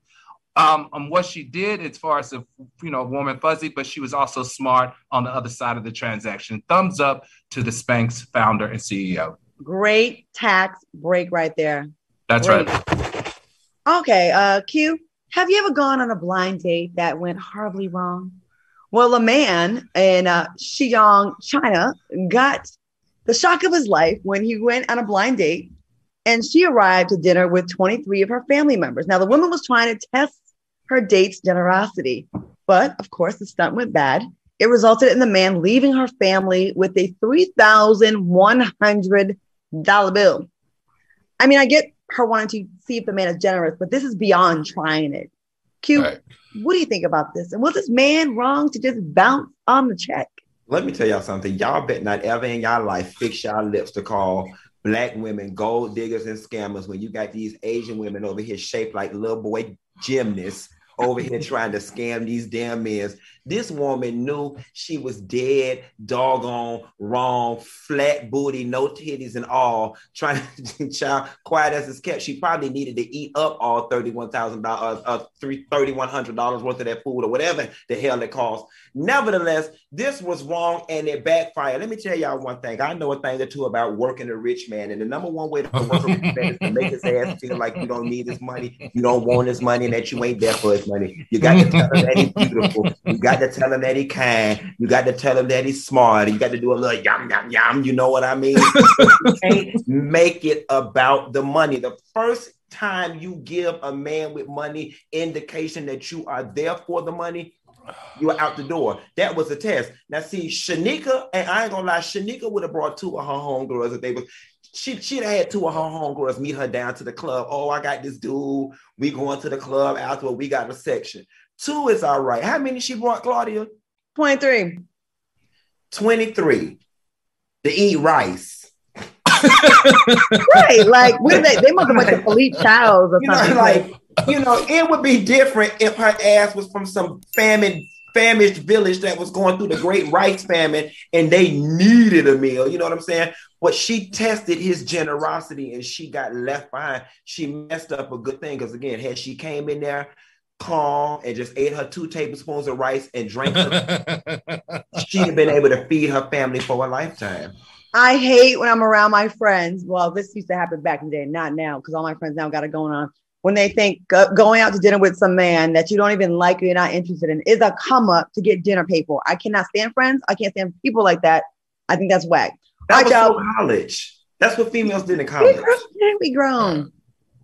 um, 0.56 0.89
on 0.93 1.10
what 1.10 1.26
she 1.26 1.43
did 1.43 1.82
as 1.82 1.97
far 1.97 2.20
as 2.20 2.34
a 2.34 2.45
you 2.82 2.91
know 2.91 3.04
warm 3.04 3.28
and 3.28 3.41
fuzzy, 3.41 3.70
but 3.70 3.86
she 3.86 3.99
was 3.99 4.14
also 4.14 4.43
smart 4.43 4.93
on 5.12 5.24
the 5.24 5.30
other 5.30 5.49
side 5.49 5.78
of 5.78 5.84
the 5.84 5.91
transaction. 5.91 6.62
Thumbs 6.70 6.99
up 6.99 7.26
to 7.51 7.64
the 7.64 7.72
Spanx 7.72 8.28
founder 8.32 8.68
and 8.68 8.80
CEO. 8.80 9.38
Great 9.62 10.28
tax 10.34 10.80
break 10.93 11.32
right 11.32 11.56
there. 11.56 11.88
That's 12.28 12.47
Great. 12.47 12.68
right. 12.68 13.36
Okay, 13.86 14.32
uh, 14.32 14.62
Q, 14.68 14.97
have 15.32 15.49
you 15.49 15.58
ever 15.58 15.72
gone 15.72 15.99
on 15.99 16.12
a 16.12 16.16
blind 16.16 16.62
date 16.62 16.95
that 16.95 17.20
went 17.20 17.39
horribly 17.39 17.88
wrong? 17.88 18.32
Well, 18.91 19.16
a 19.16 19.20
man 19.20 19.89
in 19.95 20.28
uh, 20.28 20.47
Xiyang, 20.60 21.36
China, 21.41 21.95
got 22.30 22.70
the 23.26 23.34
shock 23.34 23.64
of 23.64 23.74
his 23.74 23.88
life 23.88 24.20
when 24.24 24.43
he 24.43 24.58
went 24.60 24.89
on 24.91 24.99
a 24.99 25.04
blind 25.04 25.39
date 25.39 25.72
and 26.26 26.45
she 26.45 26.66
arrived 26.66 27.10
to 27.10 27.18
dinner 27.18 27.47
with 27.47 27.70
23 27.70 28.22
of 28.22 28.30
her 28.30 28.43
family 28.47 28.78
members. 28.78 29.08
Now, 29.08 29.18
the 29.18 29.26
woman 29.26 29.49
was 29.49 29.66
trying 29.66 29.97
to 29.97 30.08
test 30.14 30.39
her 30.88 31.01
date's 31.01 31.39
generosity, 31.39 32.27
but 32.67 32.95
of 32.99 33.09
course, 33.09 33.38
the 33.38 33.45
stunt 33.45 33.75
went 33.75 33.93
bad. 33.93 34.23
It 34.59 34.67
resulted 34.67 35.11
in 35.11 35.19
the 35.19 35.25
man 35.25 35.61
leaving 35.61 35.93
her 35.93 36.07
family 36.07 36.73
with 36.75 36.97
a 36.97 37.13
$3,100 37.23 40.13
bill. 40.13 40.49
I 41.39 41.47
mean, 41.47 41.59
I 41.59 41.65
get 41.65 41.86
her 42.11 42.25
wanting 42.25 42.65
to 42.65 42.69
see 42.86 42.97
if 42.97 43.05
the 43.05 43.13
man 43.13 43.29
is 43.29 43.41
generous, 43.41 43.75
but 43.79 43.91
this 43.91 44.03
is 44.03 44.15
beyond 44.15 44.65
trying 44.65 45.13
it. 45.13 45.31
Q, 45.81 46.01
Right. 46.01 46.19
what 46.61 46.73
do 46.73 46.79
you 46.79 46.86
think 46.86 47.05
about 47.05 47.34
this? 47.34 47.51
And 47.51 47.61
was 47.61 47.73
this 47.73 47.89
man 47.89 48.36
wrong 48.36 48.69
to 48.71 48.79
just 48.79 48.99
bounce 49.13 49.49
on 49.67 49.88
the 49.88 49.95
check? 49.95 50.29
Let 50.67 50.86
me 50.86 50.93
tell 50.93 51.07
y'all 51.07 51.21
something. 51.21 51.53
Y'all 51.55 51.86
bet 51.86 52.03
not 52.03 52.21
ever 52.21 52.45
in 52.45 52.61
y'all 52.61 52.86
life 52.86 53.13
fix 53.15 53.43
y'all 53.43 53.67
lips 53.67 53.91
to 53.91 54.01
call 54.01 54.49
black 54.84 55.15
women 55.15 55.53
gold 55.53 55.95
diggers 55.95 56.25
and 56.25 56.38
scammers 56.38 56.88
when 56.88 57.01
you 57.01 57.09
got 57.09 57.34
these 57.34 57.57
Asian 57.63 57.97
women 57.97 58.23
over 58.23 58.41
here 58.41 58.57
shaped 58.57 58.95
like 58.95 59.13
little 59.13 59.41
boy 59.41 59.77
gymnasts 60.01 60.69
over 60.97 61.21
here 61.21 61.39
trying 61.39 61.71
to 61.71 61.79
scam 61.79 62.25
these 62.25 62.47
damn 62.47 62.83
men. 62.83 63.13
This 63.45 63.69
woman 63.69 64.23
knew 64.23 64.57
she 64.73 64.97
was 64.97 65.19
dead, 65.19 65.83
doggone, 66.03 66.83
wrong, 66.99 67.59
flat 67.59 68.31
booty, 68.31 68.63
no 68.63 68.87
titties 68.87 69.35
and 69.35 69.45
all, 69.45 69.97
trying 70.15 70.41
to 70.65 70.89
child 70.89 71.29
quiet 71.43 71.73
as 71.73 71.89
it's 71.89 71.99
kept. 71.99 72.21
She 72.21 72.39
probably 72.39 72.69
needed 72.69 72.95
to 72.97 73.15
eat 73.15 73.31
up 73.35 73.57
all 73.59 73.89
$31,000, 73.89 74.63
uh, 75.05 75.25
$3,100 75.41 76.61
worth 76.61 76.79
of 76.79 76.85
that 76.85 77.03
food 77.03 77.23
or 77.23 77.29
whatever 77.29 77.67
the 77.89 77.95
hell 77.95 78.21
it 78.21 78.31
cost. 78.31 78.65
Nevertheless, 78.95 79.69
this 79.91 80.21
was 80.21 80.43
wrong 80.43 80.85
and 80.89 81.07
it 81.07 81.25
backfired. 81.25 81.79
Let 81.79 81.89
me 81.89 81.95
tell 81.95 82.17
y'all 82.17 82.39
one 82.39 82.61
thing. 82.61 82.79
I 82.79 82.93
know 82.93 83.11
a 83.11 83.19
thing 83.19 83.41
or 83.41 83.45
two 83.45 83.65
about 83.65 83.97
working 83.97 84.29
a 84.29 84.35
rich 84.35 84.69
man. 84.69 84.91
And 84.91 85.01
the 85.01 85.05
number 85.05 85.29
one 85.29 85.49
way 85.49 85.63
to 85.63 85.69
work 85.69 86.03
a 86.03 86.07
rich 86.07 86.35
man 86.35 86.37
is 86.37 86.57
to 86.59 86.71
make 86.71 86.91
his 86.91 87.03
ass 87.03 87.39
feel 87.39 87.57
like 87.57 87.75
you 87.75 87.87
don't 87.87 88.07
need 88.07 88.27
his 88.27 88.39
money, 88.39 88.91
you 88.93 89.01
don't 89.01 89.25
want 89.25 89.47
his 89.47 89.61
money, 89.61 89.85
and 89.85 89.93
that 89.93 90.11
you 90.11 90.23
ain't 90.23 90.39
there 90.39 90.53
for 90.53 90.71
his 90.71 90.87
money. 90.87 91.27
You 91.31 91.39
got 91.39 91.55
to 91.55 91.69
tell 91.69 91.89
him 91.93 92.05
that 92.05 92.17
he's 92.17 92.49
beautiful. 92.49 92.89
You 93.05 93.17
got 93.17 93.32
to 93.39 93.51
tell 93.51 93.71
him 93.71 93.81
that 93.81 93.95
he 93.95 94.05
kind. 94.05 94.73
You 94.77 94.88
got 94.88 95.05
to 95.05 95.13
tell 95.13 95.38
him 95.38 95.47
that 95.47 95.65
he's 95.65 95.86
smart. 95.86 96.29
You 96.29 96.39
got 96.39 96.51
to 96.51 96.59
do 96.59 96.73
a 96.73 96.75
little 96.75 97.01
yum, 97.01 97.29
yum, 97.29 97.49
yum. 97.49 97.84
You 97.84 97.93
know 97.93 98.09
what 98.09 98.23
I 98.23 98.36
mean? 98.36 98.57
you 98.99 99.36
can't 99.43 99.88
make 99.88 100.45
it 100.45 100.65
about 100.69 101.34
the 101.34 101.43
money. 101.43 101.77
The 101.77 101.97
first 102.13 102.51
time 102.69 103.19
you 103.19 103.36
give 103.43 103.75
a 103.84 103.95
man 103.95 104.34
with 104.34 104.47
money 104.47 104.95
indication 105.11 105.86
that 105.86 106.11
you 106.11 106.25
are 106.25 106.43
there 106.43 106.75
for 106.75 107.01
the 107.03 107.11
money, 107.11 107.55
you 108.19 108.31
are 108.31 108.39
out 108.39 108.57
the 108.57 108.63
door. 108.63 108.99
That 109.15 109.36
was 109.36 109.51
a 109.51 109.55
test. 109.55 109.91
Now, 110.09 110.21
see, 110.21 110.47
Shanika, 110.47 111.27
and 111.34 111.49
I 111.49 111.63
ain't 111.63 111.71
gonna 111.71 111.88
lie, 111.88 111.99
Shanika 111.99 112.51
would 112.51 112.63
have 112.63 112.71
brought 112.71 112.97
two 112.97 113.17
of 113.17 113.25
her 113.25 113.31
homegirls 113.31 113.95
if 113.95 114.01
they 114.01 114.13
was. 114.13 114.25
She, 114.75 114.99
she'd 114.99 115.21
have 115.23 115.31
had 115.31 115.51
two 115.51 115.67
of 115.67 115.73
her 115.73 115.79
homegirls 115.79 116.39
meet 116.39 116.55
her 116.55 116.67
down 116.67 116.95
to 116.95 117.03
the 117.03 117.13
club. 117.13 117.47
Oh, 117.49 117.69
I 117.69 117.81
got 117.81 118.01
this 118.01 118.17
dude. 118.17 118.71
We 118.97 119.11
going 119.11 119.39
to 119.41 119.49
the 119.49 119.57
club 119.57 119.97
afterward. 119.97 120.38
We 120.38 120.47
got 120.47 120.69
a 120.69 120.73
section. 120.73 121.25
Two 121.64 121.88
is 121.88 122.03
all 122.03 122.20
right. 122.20 122.43
How 122.43 122.57
many 122.57 122.82
she 122.82 122.95
brought, 122.95 123.24
Claudia? 123.24 123.68
23. 124.16 124.80
23 125.91 126.78
to 127.64 127.72
eat 127.72 127.95
rice. 127.97 128.72
Right. 130.55 130.88
Like, 130.88 131.20
what 131.20 131.34
did 131.34 131.43
they? 131.43 131.55
They 131.61 131.72
must 131.72 131.88
have 131.88 131.97
went 131.97 132.09
to 132.09 132.22
Philippe 132.24 132.57
Childs 132.61 133.14
or 133.14 133.20
You 133.22 133.28
know, 133.30 133.36
something. 133.36 133.57
like, 133.57 133.93
you 134.28 134.39
know, 134.39 134.66
it 134.70 134.89
would 134.89 135.03
be 135.03 135.24
different 135.24 135.74
if 135.82 135.95
her 135.95 136.16
ass 136.24 136.55
was 136.55 136.72
from 136.72 136.86
some 136.86 137.20
famine, 137.36 137.86
famished 138.14 138.61
village 138.61 138.99
that 138.99 139.18
was 139.20 139.32
going 139.32 139.57
through 139.57 139.68
the 139.68 139.78
great 139.78 140.09
rice 140.11 140.45
famine 140.45 140.89
and 141.11 141.30
they 141.30 141.51
needed 141.51 142.28
a 142.28 142.38
meal. 142.38 142.70
You 142.70 142.78
know 142.78 142.86
what 142.86 142.93
I'm 142.93 143.01
saying? 143.01 143.34
But 143.59 143.74
she 143.74 144.09
tested 144.09 144.59
his 144.59 144.86
generosity 144.86 145.74
and 145.74 145.84
she 145.84 146.09
got 146.09 146.34
left 146.34 146.72
behind. 146.72 147.03
She 147.26 147.47
messed 147.47 147.91
up 147.91 148.11
a 148.11 148.18
good 148.18 148.39
thing 148.39 148.57
because 148.57 148.74
again, 148.74 148.99
had 148.99 149.18
she 149.18 149.36
came 149.36 149.68
in 149.68 149.82
there 149.82 150.09
calm, 150.60 151.22
and 151.26 151.36
just 151.36 151.54
ate 151.58 151.74
her 151.74 151.88
two 151.88 152.08
tablespoons 152.08 152.68
of 152.68 152.78
rice 152.78 153.10
and 153.14 153.30
drank, 153.30 153.56
her, 153.56 154.84
she'd 155.08 155.26
have 155.26 155.36
been 155.36 155.49
able 155.49 155.70
to 155.70 155.86
feed 155.88 156.10
her 156.10 156.28
family 156.30 156.60
for 156.60 156.86
a 156.86 156.89
lifetime. 156.89 157.51
I 157.93 158.18
hate 158.18 158.60
when 158.60 158.70
I'm 158.70 158.82
around 158.82 159.12
my 159.12 159.28
friends. 159.28 159.84
Well, 159.86 160.10
this 160.12 160.34
used 160.36 160.47
to 160.47 160.56
happen 160.56 160.82
back 160.82 161.01
in 161.01 161.10
the 161.10 161.18
day, 161.18 161.26
not 161.26 161.54
now, 161.54 161.78
because 161.80 161.93
all 161.93 162.04
my 162.04 162.16
friends 162.16 162.36
now 162.36 162.49
got 162.49 162.64
it 162.64 162.70
going 162.72 162.93
on. 162.93 163.10
When 163.41 163.56
they 163.56 163.70
think 163.70 164.08
go- 164.08 164.34
going 164.34 164.62
out 164.62 164.72
to 164.74 164.80
dinner 164.80 164.97
with 164.97 165.18
some 165.18 165.36
man 165.36 165.74
that 165.74 165.91
you 165.91 165.97
don't 165.97 166.12
even 166.12 166.38
like, 166.38 166.62
or 166.62 166.66
you're 166.66 166.74
not 166.76 166.93
interested 166.93 167.30
in, 167.30 167.41
is 167.41 167.60
a 167.60 167.76
come 167.86 168.10
up 168.10 168.32
to 168.34 168.41
get 168.41 168.64
dinner 168.64 168.86
paid 168.86 169.06
for. 169.06 169.22
I 169.28 169.36
cannot 169.36 169.66
stand 169.68 169.93
friends. 169.93 170.22
I 170.30 170.36
can't 170.36 170.54
stand 170.54 170.74
people 170.82 171.04
like 171.04 171.22
that. 171.24 171.43
I 171.89 171.97
think 171.97 172.10
that's 172.10 172.26
whack. 172.26 172.58
That 172.88 172.99
All 172.99 173.04
was 173.04 173.12
so 173.14 173.20
y'all. 173.39 173.43
college. 173.58 174.18
That's 174.39 174.58
what 174.58 174.72
females 174.72 175.04
did 175.04 175.20
in 175.20 175.26
We 175.26 175.32
college. 175.32 175.56
grown. 175.58 176.18
We 176.22 176.32
grown. 176.34 176.91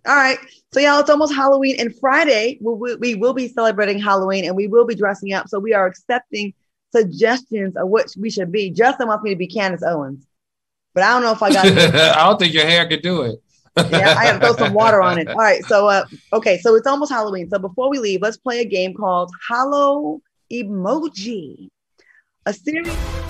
All 0.06 0.16
right. 0.16 0.38
So, 0.72 0.80
y'all, 0.80 1.00
it's 1.00 1.10
almost 1.10 1.34
Halloween, 1.34 1.76
and 1.78 1.94
Friday 1.98 2.58
we, 2.60 2.72
we, 2.72 2.94
we 2.96 3.14
will 3.14 3.34
be 3.34 3.48
celebrating 3.48 3.98
Halloween 3.98 4.44
and 4.44 4.56
we 4.56 4.66
will 4.66 4.86
be 4.86 4.94
dressing 4.94 5.32
up. 5.32 5.48
So, 5.48 5.58
we 5.58 5.74
are 5.74 5.86
accepting 5.86 6.54
suggestions 6.92 7.76
of 7.76 7.88
what 7.88 8.12
we 8.18 8.30
should 8.30 8.50
be. 8.50 8.70
Justin 8.70 9.08
wants 9.08 9.24
me 9.24 9.30
to 9.30 9.36
be 9.36 9.46
Candace 9.46 9.82
Owens, 9.82 10.26
but 10.94 11.02
I 11.02 11.10
don't 11.10 11.22
know 11.22 11.32
if 11.32 11.42
I 11.42 11.52
got 11.52 11.66
it. 11.68 11.94
I 11.94 12.24
don't 12.24 12.38
think 12.38 12.54
your 12.54 12.66
hair 12.66 12.88
could 12.88 13.02
do 13.02 13.22
it. 13.22 13.42
yeah, 13.76 14.14
I 14.18 14.26
have 14.26 14.40
to 14.40 14.46
throw 14.46 14.56
some 14.56 14.74
water 14.74 15.02
on 15.02 15.18
it. 15.18 15.28
All 15.28 15.36
right. 15.36 15.64
So, 15.66 15.88
uh, 15.88 16.04
okay. 16.32 16.58
So, 16.58 16.74
it's 16.76 16.86
almost 16.86 17.12
Halloween. 17.12 17.48
So, 17.50 17.58
before 17.58 17.90
we 17.90 17.98
leave, 17.98 18.22
let's 18.22 18.38
play 18.38 18.60
a 18.60 18.64
game 18.64 18.94
called 18.94 19.30
Hollow 19.48 20.20
Emoji. 20.50 21.68
A 22.46 22.52
series. 22.54 23.29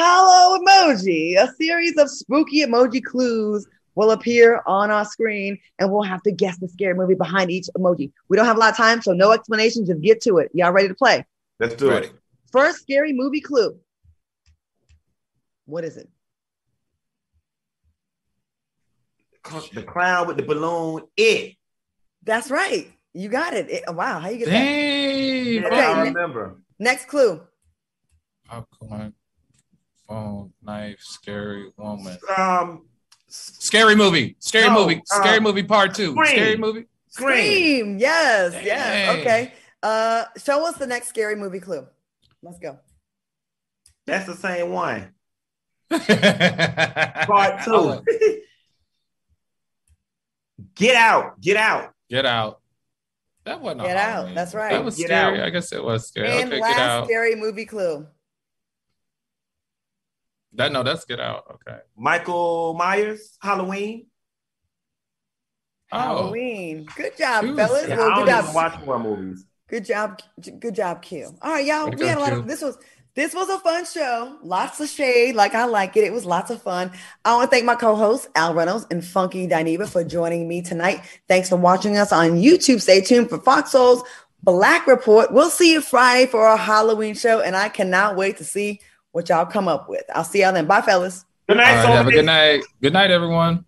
Hello 0.00 0.56
Emoji, 0.60 1.36
a 1.36 1.52
series 1.54 1.96
of 1.96 2.08
spooky 2.08 2.64
emoji 2.64 3.02
clues 3.02 3.66
will 3.96 4.12
appear 4.12 4.62
on 4.64 4.92
our 4.92 5.04
screen 5.04 5.58
and 5.80 5.90
we'll 5.90 6.04
have 6.04 6.22
to 6.22 6.30
guess 6.30 6.56
the 6.58 6.68
scary 6.68 6.94
movie 6.94 7.16
behind 7.16 7.50
each 7.50 7.66
emoji. 7.76 8.12
We 8.28 8.36
don't 8.36 8.46
have 8.46 8.56
a 8.56 8.60
lot 8.60 8.70
of 8.70 8.76
time, 8.76 9.02
so 9.02 9.12
no 9.12 9.32
explanation, 9.32 9.84
just 9.84 10.00
get 10.00 10.20
to 10.22 10.38
it. 10.38 10.52
Y'all 10.54 10.70
ready 10.70 10.86
to 10.86 10.94
play? 10.94 11.26
Let's 11.58 11.74
do 11.74 11.90
Ready. 11.90 12.06
it. 12.06 12.12
First 12.52 12.82
scary 12.82 13.12
movie 13.12 13.40
clue. 13.40 13.76
What 15.64 15.82
is 15.82 15.96
it? 15.96 16.08
The 19.72 19.82
clown 19.82 20.28
with 20.28 20.36
the 20.36 20.44
balloon. 20.44 21.08
It. 21.16 21.56
That's 22.22 22.52
right. 22.52 22.86
You 23.14 23.28
got 23.30 23.52
it. 23.52 23.68
It- 23.68 23.84
wow, 23.88 24.20
how 24.20 24.28
you 24.28 24.38
get 24.38 24.44
that? 24.44 24.52
Dang. 24.52 25.54
Yeah, 25.54 25.66
Okay, 25.66 25.80
I 25.80 26.02
remember. 26.04 26.56
Next 26.78 27.06
clue. 27.08 27.40
Popcorn, 28.46 29.12
phone, 30.08 30.52
knife, 30.62 31.00
scary 31.00 31.70
woman. 31.76 32.16
Um, 32.36 32.86
Scary 33.30 33.94
movie. 33.94 34.36
Scary 34.38 34.68
No, 34.68 34.74
movie. 34.86 35.02
uh, 35.12 35.16
Scary 35.22 35.40
movie 35.40 35.62
part 35.62 35.94
two. 35.94 36.12
Scream. 36.12 36.26
Scary 36.26 36.56
movie. 36.56 36.86
scream. 37.10 37.36
Scream. 37.36 37.98
Yes, 37.98 38.54
yes. 38.64 39.18
Okay. 39.18 39.52
Uh 39.82 40.24
show 40.42 40.66
us 40.66 40.76
the 40.78 40.86
next 40.86 41.08
scary 41.08 41.36
movie 41.36 41.60
clue. 41.60 41.86
Let's 42.42 42.58
go. 42.58 42.78
That's 44.06 44.24
the 44.26 44.34
same 44.34 44.70
one. 44.72 45.12
part 45.90 46.06
Part 47.26 47.64
two. 47.64 48.02
Get 50.74 50.96
out. 50.96 51.40
Get 51.40 51.56
out. 51.56 51.92
Get 52.08 52.24
out. 52.26 52.60
That 53.44 53.60
wasn't 53.60 53.82
a 53.82 53.84
Get 53.84 53.96
out. 53.96 54.12
Halloween. 54.14 54.34
That's 54.34 54.54
right. 54.54 54.72
That 54.72 54.84
was 54.84 54.96
Get 54.96 55.06
scary. 55.06 55.40
out. 55.40 55.46
I 55.46 55.50
guess 55.50 55.72
it 55.72 55.82
was 55.82 56.08
scary. 56.08 56.28
and 56.28 56.52
okay, 56.52 56.60
last 56.60 56.76
get 56.76 56.86
out. 56.86 57.04
scary 57.04 57.34
movie 57.34 57.64
clue. 57.66 58.06
That 60.54 60.72
no, 60.72 60.82
that's 60.82 61.04
get 61.04 61.20
out. 61.20 61.44
Okay. 61.66 61.78
Michael 61.96 62.74
Myers, 62.74 63.36
Halloween. 63.40 64.06
Oh, 65.90 65.98
Halloween. 65.98 66.86
Good 66.96 67.16
job, 67.16 67.44
She 67.44 67.50
was- 67.50 67.58
fellas. 67.58 67.88
Yeah, 67.88 67.96
Well, 67.96 68.10
I 68.10 68.18
good 68.18 68.26
job. 68.28 68.54
watch 68.54 68.80
more 68.84 68.98
movies. 68.98 69.44
Good 69.68 69.84
job. 69.84 70.20
Good 70.60 70.74
job, 70.74 71.02
Q. 71.02 71.34
All 71.42 71.52
right, 71.52 71.64
y'all. 71.64 71.84
Way 71.86 71.90
to 71.92 71.96
We 71.96 72.00
go, 72.02 72.08
had 72.08 72.18
a 72.18 72.20
lot 72.20 72.30
Q. 72.30 72.38
of 72.40 72.46
this 72.46 72.62
was 72.62 72.78
this 73.14 73.34
was 73.34 73.48
a 73.48 73.58
fun 73.58 73.84
show. 73.84 74.36
Lots 74.42 74.80
of 74.80 74.88
shade, 74.88 75.34
like 75.34 75.54
I 75.54 75.64
like 75.64 75.96
it. 75.96 76.04
It 76.04 76.12
was 76.12 76.24
lots 76.24 76.50
of 76.50 76.62
fun. 76.62 76.92
I 77.24 77.34
want 77.34 77.50
to 77.50 77.54
thank 77.54 77.64
my 77.66 77.74
co-hosts 77.74 78.28
Al 78.36 78.54
Reynolds 78.54 78.86
and 78.90 79.04
Funky 79.04 79.48
Dineva 79.48 79.88
for 79.88 80.04
joining 80.04 80.46
me 80.46 80.62
tonight. 80.62 81.02
Thanks 81.26 81.48
for 81.48 81.56
watching 81.56 81.96
us 81.96 82.12
on 82.12 82.32
YouTube. 82.32 82.80
Stay 82.80 83.00
tuned 83.00 83.28
for 83.28 83.38
Fox 83.38 83.72
Soul's 83.72 84.04
Black 84.44 84.86
Report. 84.86 85.32
We'll 85.32 85.50
see 85.50 85.72
you 85.72 85.80
Friday 85.80 86.26
for 86.26 86.46
our 86.46 86.56
Halloween 86.56 87.14
show, 87.14 87.40
and 87.40 87.56
I 87.56 87.68
cannot 87.70 88.14
wait 88.14 88.36
to 88.36 88.44
see 88.44 88.80
what 89.12 89.28
y'all 89.28 89.46
come 89.46 89.68
up 89.68 89.88
with. 89.88 90.04
I'll 90.14 90.24
see 90.24 90.42
y'all 90.42 90.52
then. 90.52 90.66
Bye, 90.66 90.82
fellas. 90.82 91.24
Good 91.48 91.56
night, 91.56 91.84
right. 91.84 91.94
Have 91.94 92.06
a 92.06 92.12
good 92.12 92.26
night. 92.26 92.62
Good 92.82 92.92
night, 92.92 93.10
everyone. 93.10 93.64